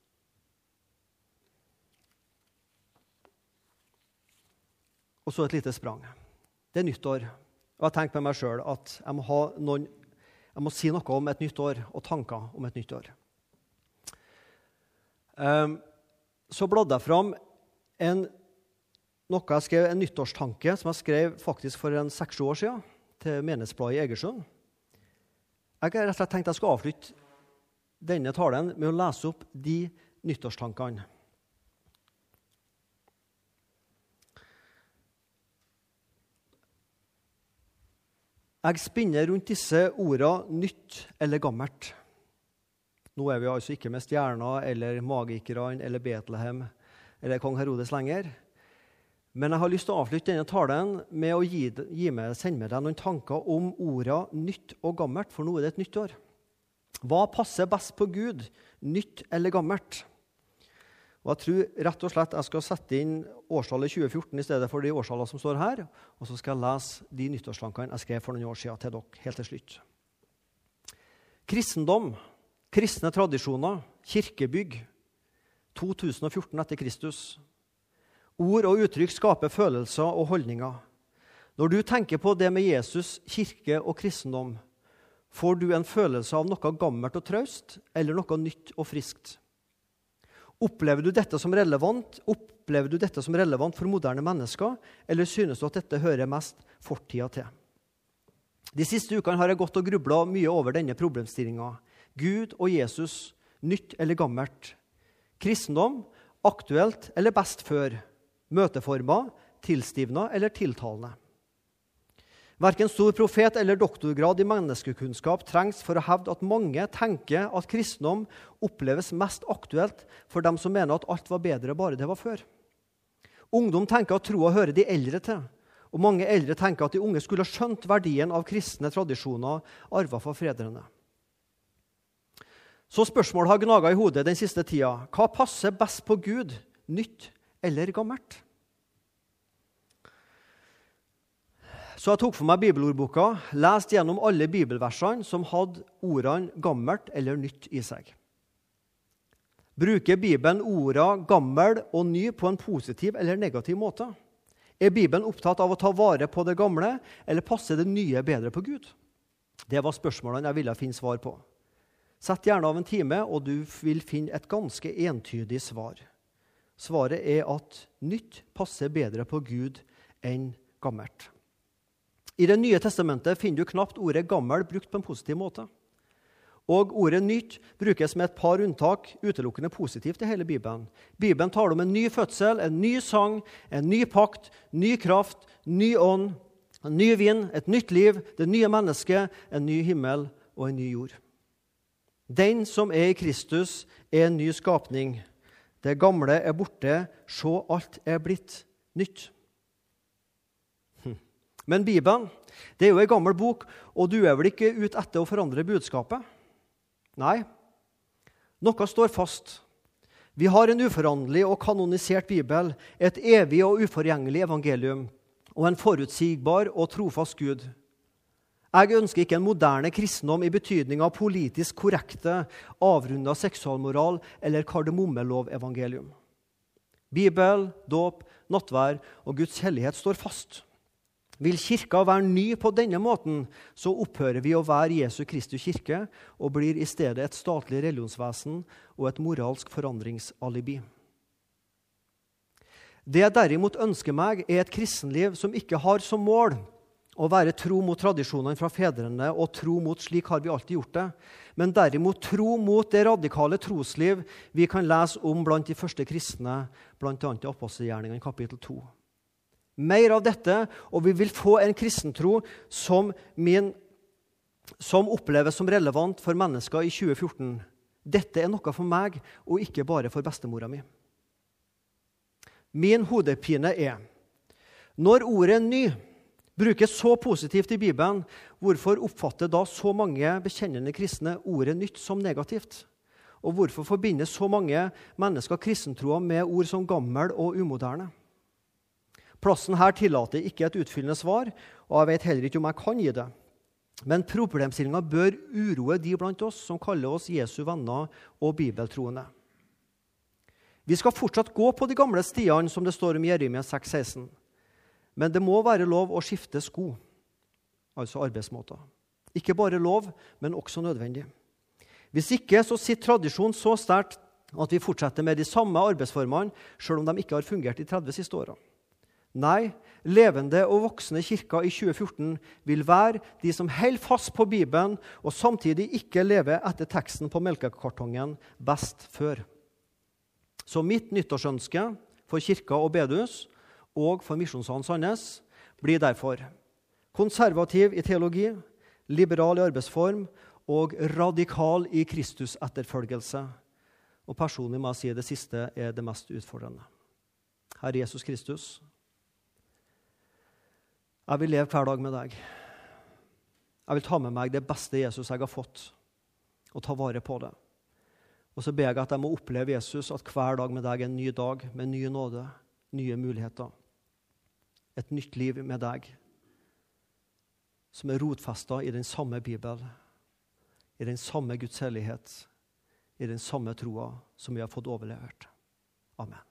og 5.30 5.34
så 5.34 5.46
et 5.46 5.60
lite 5.60 5.70
sprang. 5.70 6.02
Det 6.74 6.82
er 6.82 6.88
nyttår. 6.88 7.24
Og 7.78 7.86
jeg 7.86 7.94
tenker 7.94 8.18
med 8.18 8.26
meg 8.26 8.38
sjøl 8.40 8.62
at 8.66 8.96
jeg 8.98 9.14
må, 9.14 9.38
noen, 9.62 9.86
jeg 10.50 10.64
må, 10.66 10.72
si 10.74 10.90
noe 10.90 11.14
om 11.14 11.30
et 11.30 11.44
nytt 11.44 11.60
år 11.62 11.84
og 11.86 12.02
tanker 12.02 12.48
om 12.58 12.66
et 12.66 12.80
nytt 12.80 12.94
år. 12.96 13.06
Um, 15.38 15.78
så 16.50 16.66
bladde 16.66 16.98
jeg 16.98 17.06
fram 17.06 17.30
en, 18.02 18.24
noe 19.30 19.56
jeg 19.56 19.66
skrev, 19.68 19.86
en 19.86 20.00
nyttårstanke 20.02 20.74
som 20.78 20.90
jeg 20.90 21.00
skrev 21.00 21.36
faktisk 21.42 21.78
for 21.78 21.94
en 21.94 22.10
seks-sju 22.10 22.48
år 22.50 22.58
siden 22.58 22.82
til 23.22 23.44
Menighetsbladet 23.46 23.98
i 23.98 24.02
Egersund. 24.02 24.42
Jeg 25.80 25.94
har 25.94 26.08
rett 26.08 26.12
og 26.12 26.18
slett 26.18 26.32
tenkt 26.34 26.50
jeg 26.50 26.58
skal 26.58 26.74
avslutte 26.74 27.14
denne 28.00 28.32
talen 28.36 28.74
med 28.74 28.90
å 28.90 28.96
lese 28.96 29.28
opp 29.30 29.46
de 29.52 29.84
nyttårstankene. 30.26 31.06
Jeg 38.60 38.76
spinner 38.82 39.24
rundt 39.30 39.48
disse 39.48 39.86
ordene 39.96 40.60
'nytt' 40.60 41.06
eller 41.18 41.38
'gammelt'. 41.38 41.94
Nå 43.16 43.30
er 43.32 43.38
vi 43.40 43.48
altså 43.48 43.72
ikke 43.72 43.88
med 43.88 44.02
stjerner 44.04 44.66
eller 44.68 45.00
magikerne 45.00 45.80
eller 45.80 45.98
Betlehem 45.98 46.64
eller 47.22 47.38
kong 47.38 47.56
Herodes 47.56 47.92
lenger. 47.92 48.28
Men 49.32 49.54
jeg 49.54 49.62
har 49.62 49.70
lyst 49.70 49.86
til 49.86 49.94
å 49.94 50.02
avslutte 50.02 50.32
denne 50.32 50.48
talen 50.48 50.96
med 51.10 51.36
å 51.36 51.44
gi, 51.46 51.68
gi 51.70 52.10
med, 52.10 52.34
sende 52.34 52.64
med 52.64 52.72
deg 52.72 52.82
noen 52.82 52.98
tanker 52.98 53.46
om 53.46 53.70
orda 53.78 54.24
'nytt' 54.34 54.74
og 54.82 54.96
'gammelt', 54.98 55.30
for 55.30 55.46
nå 55.46 55.58
er 55.58 55.62
det 55.62 55.74
et 55.74 55.82
nytt 55.84 55.96
år. 55.96 56.16
Hva 57.06 57.26
passer 57.30 57.70
best 57.70 57.94
på 57.96 58.10
Gud, 58.10 58.42
nytt 58.82 59.22
eller 59.30 59.50
gammelt? 59.50 60.04
Og 61.24 61.36
Jeg 61.36 61.38
tror 61.44 61.84
rett 61.84 62.04
og 62.04 62.10
slett 62.10 62.32
jeg 62.32 62.44
skal 62.48 62.62
sette 62.64 62.96
inn 62.96 63.14
årstallet 63.52 63.92
2014 63.92 64.40
i 64.40 64.42
stedet 64.42 64.70
for 64.72 64.80
de 64.80 64.92
årstallene 64.92 65.28
som 65.28 65.38
står 65.38 65.58
her. 65.60 65.82
Og 66.18 66.26
så 66.26 66.36
skal 66.36 66.56
jeg 66.56 66.64
lese 66.64 67.04
de 67.12 67.28
nyttårstankene 67.28 67.92
jeg 67.92 68.04
skrev 68.06 68.24
for 68.24 68.32
noen 68.32 68.48
år 68.48 68.56
siden 68.56 68.80
til 68.80 68.94
dere 68.94 69.24
helt 69.26 69.36
til 69.36 69.48
slutt. 69.50 69.76
Kristendom, 71.44 72.14
kristne 72.72 73.12
tradisjoner, 73.12 73.82
kirkebygg 74.06 74.78
2014 75.76 76.64
etter 76.64 76.80
Kristus. 76.80 77.38
Ord 78.40 78.64
og 78.64 78.80
uttrykk 78.86 79.12
skaper 79.12 79.52
følelser 79.52 80.06
og 80.08 80.30
holdninger. 80.30 80.78
Når 81.60 81.68
du 81.68 81.82
tenker 81.84 82.16
på 82.16 82.32
det 82.40 82.48
med 82.48 82.64
Jesus, 82.64 83.18
kirke 83.28 83.76
og 83.82 83.98
kristendom, 83.98 84.54
får 85.28 85.58
du 85.60 85.66
en 85.76 85.84
følelse 85.84 86.38
av 86.38 86.48
noe 86.48 86.72
gammelt 86.80 87.18
og 87.20 87.26
traust 87.26 87.76
eller 87.92 88.16
noe 88.16 88.38
nytt 88.40 88.72
og 88.78 88.88
friskt. 88.88 89.36
Opplever 90.60 91.04
du 91.04 91.12
dette 91.12 91.38
som 91.40 91.52
relevant 91.56 92.20
Opplever 92.28 92.92
du 92.92 92.98
dette 93.02 93.22
som 93.24 93.34
relevant 93.34 93.74
for 93.74 93.88
moderne 93.90 94.22
mennesker, 94.22 94.76
eller 95.10 95.26
synes 95.26 95.58
du 95.58 95.64
at 95.66 95.80
dette 95.80 95.98
hører 95.98 96.28
mest 96.30 96.60
fortida 96.84 97.26
til? 97.32 97.46
De 98.70 98.86
siste 98.86 99.16
ukene 99.18 99.40
har 99.40 99.50
jeg 99.50 99.58
gått 99.58 99.80
og 99.80 99.88
grubla 99.88 100.20
mye 100.28 100.52
over 100.52 100.76
denne 100.76 100.94
problemstillinga. 100.94 101.72
Gud 102.14 102.54
og 102.60 102.70
Jesus, 102.70 103.34
nytt 103.66 103.96
eller 103.98 104.14
gammelt? 104.14 104.76
Kristendom, 105.42 106.04
aktuelt 106.46 107.10
eller 107.18 107.34
best 107.34 107.66
før? 107.66 107.98
Møteformer, 108.50 109.30
tilstivna 109.64 110.28
eller 110.34 110.52
tiltalende? 110.54 111.14
Verken 112.60 112.90
stor 112.92 113.14
profet 113.16 113.56
eller 113.56 113.78
doktorgrad 113.80 114.42
i 114.42 114.44
menneskekunnskap 114.44 115.46
trengs 115.48 115.78
for 115.80 115.96
å 115.96 116.02
hevde 116.04 116.34
at 116.34 116.42
mange 116.44 116.82
tenker 116.92 117.46
at 117.56 117.68
kristendom 117.70 118.26
oppleves 118.60 119.14
mest 119.16 119.46
aktuelt 119.48 120.04
for 120.28 120.44
dem 120.44 120.58
som 120.60 120.74
mener 120.76 120.98
at 120.98 121.06
alt 121.08 121.30
var 121.32 121.40
bedre 121.46 121.76
bare 121.78 121.96
det 121.96 122.08
var 122.10 122.20
før. 122.20 122.42
Ungdom 123.56 123.88
tenker 123.88 124.18
at 124.18 124.28
troa 124.28 124.52
hører 124.52 124.74
de 124.76 124.84
eldre 124.84 125.22
til, 125.24 125.40
og 125.88 126.04
mange 126.04 126.28
eldre 126.28 126.52
tenker 126.58 126.84
at 126.84 126.92
de 126.92 127.00
unge 127.00 127.24
skulle 127.24 127.46
ha 127.46 127.48
skjønt 127.48 127.88
verdien 127.88 128.30
av 128.30 128.44
kristne 128.46 128.92
tradisjoner 128.92 129.64
arva 129.88 130.20
fra 130.20 130.36
fedrene. 130.36 130.84
Så 132.92 133.08
spørsmålet 133.08 133.54
har 133.54 133.64
gnaga 133.64 133.94
i 133.94 133.96
hodet 133.96 134.26
den 134.26 134.36
siste 134.36 134.66
tida. 134.66 135.06
Hva 135.14 135.30
passer 135.32 135.72
best 135.72 136.04
på 136.04 136.18
Gud, 136.20 136.52
nytt 136.92 137.30
eller 137.62 137.92
gammelt? 137.92 138.38
Så 142.00 142.14
jeg 142.14 142.22
tok 142.22 142.32
for 142.38 142.48
meg 142.48 142.62
bibelordboka, 142.62 143.26
leste 143.60 143.98
gjennom 143.98 144.22
alle 144.24 144.46
bibelversene 144.48 145.24
som 145.26 145.44
hadde 145.44 145.82
ordene 146.00 146.48
'gammelt' 146.56 147.10
eller 147.12 147.36
'nytt' 147.36 147.68
i 147.70 147.82
seg. 147.84 148.14
Bruker 149.76 150.16
Bibelen 150.16 150.62
ordene 150.64 151.26
'gammel' 151.28 151.84
og 151.92 152.06
'ny' 152.06 152.32
på 152.32 152.48
en 152.48 152.56
positiv 152.56 153.16
eller 153.16 153.36
negativ 153.36 153.76
måte? 153.76 154.08
Er 154.80 154.90
Bibelen 154.90 155.26
opptatt 155.28 155.60
av 155.60 155.70
å 155.70 155.76
ta 155.76 155.92
vare 155.92 156.26
på 156.26 156.44
det 156.44 156.56
gamle, 156.56 156.98
eller 157.26 157.44
passer 157.44 157.76
det 157.76 157.86
nye 157.86 158.22
bedre 158.22 158.50
på 158.50 158.64
Gud? 158.64 158.86
Det 159.68 159.84
var 159.84 159.92
spørsmålene 159.92 160.48
jeg 160.48 160.54
ville 160.54 160.74
finne 160.74 160.96
svar 160.96 161.18
på. 161.18 161.36
Sett 162.18 162.46
gjerne 162.46 162.66
av 162.66 162.76
en 162.76 162.84
time, 162.84 163.20
og 163.24 163.44
du 163.44 163.64
vil 163.82 164.00
finne 164.00 164.32
et 164.32 164.48
ganske 164.48 164.88
entydig 164.88 165.60
svar. 165.60 166.00
Svaret 166.80 167.20
er 167.20 167.44
at 167.44 167.82
nytt 168.00 168.40
passer 168.56 168.88
bedre 168.88 169.26
på 169.28 169.42
Gud 169.44 169.82
enn 170.24 170.54
gammelt. 170.80 171.28
I 172.40 172.46
Det 172.48 172.56
nye 172.56 172.78
testamentet 172.80 173.36
finner 173.38 173.60
du 173.60 173.68
knapt 173.68 173.98
ordet 173.98 174.26
'gammel' 174.26 174.64
brukt 174.64 174.90
på 174.90 174.96
en 174.96 175.04
positiv 175.04 175.36
måte. 175.36 175.68
Og 176.68 176.94
ordet 176.96 177.22
'nytt' 177.22 177.58
brukes 177.78 178.16
med 178.16 178.30
et 178.30 178.36
par 178.36 178.60
unntak 178.64 179.16
utelukkende 179.22 179.68
positivt 179.68 180.22
i 180.22 180.24
hele 180.24 180.44
Bibelen. 180.44 180.88
Bibelen 181.18 181.50
taler 181.50 181.72
om 181.72 181.80
en 181.80 181.92
ny 181.92 182.08
fødsel, 182.08 182.60
en 182.60 182.80
ny 182.80 182.98
sang, 183.00 183.42
en 183.70 183.88
ny 183.88 184.04
pakt, 184.04 184.50
ny 184.72 184.96
kraft, 184.96 185.44
ny 185.66 185.96
ånd, 185.96 186.32
en 186.84 186.96
ny 186.96 187.14
vind, 187.16 187.50
et 187.52 187.68
nytt 187.68 187.90
liv, 187.90 188.22
det 188.38 188.48
nye 188.48 188.68
mennesket, 188.68 189.28
en 189.52 189.66
ny 189.66 189.82
himmel 189.82 190.30
og 190.56 190.68
en 190.68 190.76
ny 190.76 190.92
jord. 190.92 191.12
Den 192.28 192.64
som 192.66 192.90
er 192.90 193.10
i 193.10 193.12
Kristus, 193.12 193.86
er 194.12 194.26
en 194.26 194.36
ny 194.36 194.50
skapning. 194.50 195.20
Det 195.80 195.98
gamle 196.00 196.36
er 196.44 196.56
borte, 196.56 197.04
se, 197.28 197.52
alt 197.72 198.00
er 198.04 198.20
blitt 198.22 198.62
nytt. 198.98 199.30
Men 201.70 201.84
Bibelen 201.86 202.28
det 202.80 202.88
er 202.88 202.94
jo 202.94 203.00
ei 203.00 203.08
gammel 203.08 203.34
bok, 203.36 203.64
og 203.94 204.10
du 204.10 204.24
er 204.24 204.34
vel 204.36 204.50
ikke 204.50 204.72
ute 204.74 204.98
etter 204.98 205.22
å 205.22 205.28
forandre 205.28 205.64
budskapet? 205.64 206.24
Nei. 207.20 207.40
Noe 208.60 208.88
står 208.88 209.12
fast. 209.14 209.60
Vi 210.34 210.48
har 210.50 210.70
en 210.72 210.82
uforanderlig 210.82 211.44
og 211.46 211.58
kanonisert 211.62 212.28
bibel, 212.28 212.72
et 212.98 213.18
evig 213.18 213.62
og 213.66 213.84
uforgjengelig 213.84 214.44
evangelium 214.46 215.06
og 215.56 215.66
en 215.68 215.78
forutsigbar 215.78 216.70
og 216.72 216.90
trofast 216.92 217.36
Gud. 217.38 217.64
Jeg 218.70 218.94
ønsker 218.94 219.24
ikke 219.24 219.34
en 219.34 219.42
moderne 219.42 219.90
kristendom 219.90 220.44
i 220.46 220.52
betydning 220.54 221.00
av 221.02 221.10
politisk 221.16 221.74
korrekte, 221.82 222.44
avrunda 222.78 223.34
seksualmoral 223.34 224.20
eller 224.38 224.62
kardemommelov-evangelium. 224.68 226.12
Bibel, 227.10 227.66
dåp, 227.90 228.22
nattvær 228.46 229.00
og 229.26 229.40
Guds 229.42 229.58
hellighet 229.64 229.98
står 229.98 230.20
fast. 230.20 230.62
Vil 231.42 231.58
Kirka 231.58 232.04
være 232.06 232.22
ny 232.28 232.52
på 232.60 232.70
denne 232.76 233.00
måten, 233.02 233.42
så 233.74 233.90
opphører 233.90 234.38
vi 234.44 234.54
å 234.54 234.62
være 234.62 235.00
Jesu 235.00 235.24
Kristi 235.26 235.58
kirke 235.58 236.04
og 236.38 236.52
blir 236.54 236.78
i 236.78 236.86
stedet 236.86 237.24
et 237.24 237.34
statlig 237.34 237.80
religionsvesen 237.82 238.60
og 239.00 239.06
et 239.08 239.22
moralsk 239.24 239.72
forandringsalibi. 239.72 240.78
Det 243.02 243.24
jeg 243.24 243.34
derimot 243.34 243.80
ønsker 243.80 244.14
meg, 244.14 244.44
er 244.46 244.60
et 244.62 244.70
kristenliv 244.70 245.34
som 245.34 245.56
ikke 245.56 245.80
har 245.80 246.04
som 246.04 246.22
mål 246.22 246.60
å 247.20 247.28
være 247.28 247.52
tro 247.52 247.82
mot 247.84 248.00
tradisjonene 248.00 248.56
fra 248.56 248.70
fedrene 248.72 249.28
og 249.30 249.52
tro 249.52 249.76
mot 249.80 250.00
'slik 250.00 250.30
har 250.32 250.40
vi 250.40 250.48
alltid 250.48 250.76
gjort 250.76 250.92
det', 250.92 251.12
men 251.56 251.72
derimot 251.72 252.20
tro 252.20 252.56
mot 252.56 252.90
det 252.90 253.04
radikale 253.04 253.58
trosliv 253.58 254.24
vi 254.54 254.66
kan 254.66 254.88
lese 254.88 255.20
om 255.22 255.44
blant 255.44 255.66
de 255.66 255.74
første 255.74 256.04
kristne, 256.04 256.68
bl.a. 256.98 257.12
i 257.12 257.46
apostelgjerningene 257.46 258.20
kapittel 258.20 258.58
2 258.58 258.80
mer 259.80 260.14
av 260.14 260.22
dette, 260.24 260.66
og 260.92 261.04
vi 261.06 261.14
vil 261.16 261.32
få 261.32 261.58
en 261.62 261.74
kristentro 261.76 262.40
som, 262.68 263.12
min, 263.34 263.72
som 264.78 265.08
oppleves 265.08 265.56
som 265.56 265.68
relevant 265.70 266.20
for 266.20 266.36
mennesker 266.36 266.84
i 266.84 266.92
2014. 266.92 267.54
Dette 268.04 268.42
er 268.42 268.50
noe 268.50 268.74
for 268.74 268.86
meg, 268.86 269.20
og 269.46 269.64
ikke 269.64 269.86
bare 269.88 270.12
for 270.12 270.24
bestemora 270.26 270.68
mi. 270.70 270.82
Min 272.72 273.06
hodepine 273.08 273.72
er 273.74 273.98
når 275.00 275.24
ordet 275.24 275.62
'ny' 275.62 276.09
brukes 276.60 276.92
så 276.98 277.14
positivt 277.16 277.72
i 277.72 277.78
Bibelen, 277.80 278.22
hvorfor 278.60 279.00
oppfatter 279.00 279.48
da 279.48 279.64
så 279.64 279.94
mange 279.96 280.28
bekjennende 280.44 280.92
kristne 280.92 281.38
ordet 281.44 281.76
'nytt' 281.76 281.98
som 281.98 282.18
negativt? 282.18 282.86
Og 283.42 283.52
hvorfor 283.52 283.82
forbinder 283.82 284.24
så 284.28 284.48
mange 284.48 284.90
mennesker 285.16 285.56
kristentroa 285.56 286.18
med 286.18 286.44
ord 286.44 286.64
som 286.64 286.86
'gammel' 286.86 287.32
og 287.32 287.56
'umoderne'? 287.56 288.10
Plassen 289.40 289.74
her 289.74 289.90
tillater 289.90 290.44
ikke 290.44 290.66
et 290.66 290.76
utfyllende 290.76 291.16
svar, 291.16 291.48
og 291.88 292.00
jeg 292.00 292.06
vet 292.06 292.22
heller 292.22 292.44
ikke 292.44 292.58
om 292.58 292.68
jeg 292.68 292.76
kan 292.76 292.98
gi 292.98 293.10
det. 293.10 293.26
Men 294.04 294.22
problemstillinga 294.22 295.00
bør 295.00 295.36
uroe 295.52 295.98
de 295.98 296.16
blant 296.16 296.42
oss 296.42 296.56
som 296.56 296.78
kaller 296.78 297.08
oss 297.08 297.28
Jesu 297.28 297.64
venner 297.64 298.08
og 298.40 298.56
bibeltroende. 298.56 299.24
Vi 300.84 300.96
skal 300.96 301.12
fortsatt 301.12 301.54
gå 301.54 301.72
på 301.72 301.86
de 301.86 301.94
gamle 301.94 302.22
stiene, 302.22 302.68
som 302.68 302.84
det 302.84 302.94
står 302.94 303.16
om 303.16 303.24
Jeremia 303.24 303.60
6,16. 303.60 304.28
Men 305.14 305.32
det 305.32 305.42
må 305.42 305.58
være 305.66 305.88
lov 305.88 306.12
å 306.14 306.22
skifte 306.24 306.62
sko, 306.62 306.92
altså 307.98 308.22
arbeidsmåter. 308.24 308.78
Ikke 309.36 309.54
bare 309.54 309.78
lov, 309.78 310.08
men 310.40 310.56
også 310.58 310.82
nødvendig. 310.82 311.24
Hvis 312.10 312.32
ikke 312.34 312.62
så 312.66 312.78
sitter 312.80 313.12
tradisjonen 313.12 313.54
så 313.54 313.76
sterkt 313.78 314.18
at 314.58 314.72
vi 314.74 314.82
fortsetter 314.82 315.22
med 315.22 315.38
de 315.38 315.46
samme 315.46 315.78
arbeidsformene 315.78 316.50
selv 316.80 317.02
om 317.02 317.06
de 317.06 317.22
ikke 317.22 317.36
har 317.38 317.46
fungert 317.46 317.78
de 317.78 317.86
30 317.86 318.16
siste 318.16 318.34
åra. 318.34 318.56
Nei, 319.38 319.70
levende 320.02 320.64
og 320.66 320.88
voksne 320.88 321.22
kirker 321.22 321.62
i 321.62 321.70
2014 321.70 322.32
vil 322.66 322.82
være 322.86 323.20
de 323.44 323.52
som 323.54 323.70
holder 323.70 324.02
fast 324.02 324.32
på 324.34 324.48
Bibelen 324.50 324.96
og 325.22 325.34
samtidig 325.34 325.86
ikke 326.00 326.26
lever 326.26 326.58
etter 326.66 326.88
teksten 326.90 327.30
på 327.30 327.38
melkekartongen 327.38 328.36
'best 328.58 329.06
før'. 329.14 329.44
Så 330.66 330.82
mitt 330.82 331.12
nyttårsønske 331.12 331.96
for 332.26 332.38
kirka 332.38 332.74
og 332.74 332.92
bedehus 332.92 333.46
og 333.96 334.24
for 334.24 334.38
Misjonssalen 334.38 334.86
Sandnes 334.86 335.40
blir 335.82 336.00
derfor 336.02 336.42
konservativ 337.16 337.94
i 337.96 338.04
teologi, 338.04 338.50
liberal 339.10 339.58
i 339.58 339.66
arbeidsform 339.66 340.26
og 340.70 340.94
radikal 341.16 341.86
i 341.90 342.04
Kristus-etterfølgelse. 342.06 343.42
Og 344.30 344.36
personlig 344.38 344.80
må 344.80 344.92
jeg 344.92 345.00
si 345.00 345.14
det 345.16 345.26
siste 345.26 345.68
er 345.74 345.94
det 345.94 346.04
mest 346.06 346.30
utfordrende. 346.30 346.84
Herre 347.80 348.02
Jesus 348.02 348.22
Kristus, 348.22 348.82
jeg 351.30 351.40
vil 351.40 351.50
leve 351.50 351.70
hver 351.70 351.86
dag 351.86 352.02
med 352.02 352.14
deg. 352.14 352.34
Jeg 353.90 353.98
vil 353.98 354.06
ta 354.06 354.18
med 354.22 354.34
meg 354.34 354.52
det 354.54 354.62
beste 354.66 355.00
Jesus 355.00 355.30
jeg 355.30 355.40
har 355.42 355.50
fått, 355.50 355.88
og 356.74 356.82
ta 356.82 356.94
vare 356.94 357.22
på 357.22 357.38
det. 357.42 357.50
Og 358.54 358.64
så 358.66 358.74
ber 358.74 358.90
jeg 358.90 359.02
at 359.02 359.14
jeg 359.14 359.22
må 359.22 359.30
oppleve 359.34 359.72
Jesus, 359.72 360.10
at 360.14 360.26
hver 360.34 360.58
dag 360.58 360.74
med 360.74 360.84
deg 360.86 361.02
er 361.02 361.08
en 361.08 361.16
ny 361.16 361.30
dag 361.34 361.62
med 361.74 361.90
ny 361.90 362.04
nåde, 362.10 362.44
nye 362.98 363.16
muligheter. 363.18 363.70
Et 365.00 365.12
nytt 365.14 365.38
liv 365.40 365.62
med 365.64 365.80
deg 365.80 366.10
som 367.90 368.12
er 368.12 368.20
rotfesta 368.22 368.82
i 368.84 368.92
den 368.94 369.06
samme 369.06 369.40
Bibel, 369.42 369.80
i 371.00 371.06
den 371.08 371.18
samme 371.18 371.56
Guds 371.58 371.80
hellighet, 371.82 372.34
i 373.18 373.26
den 373.26 373.40
samme 373.40 373.74
troa 373.74 374.12
som 374.36 374.54
vi 374.54 374.62
har 374.62 374.70
fått 374.70 374.90
overlevert. 374.90 375.48
Amen. 376.20 376.49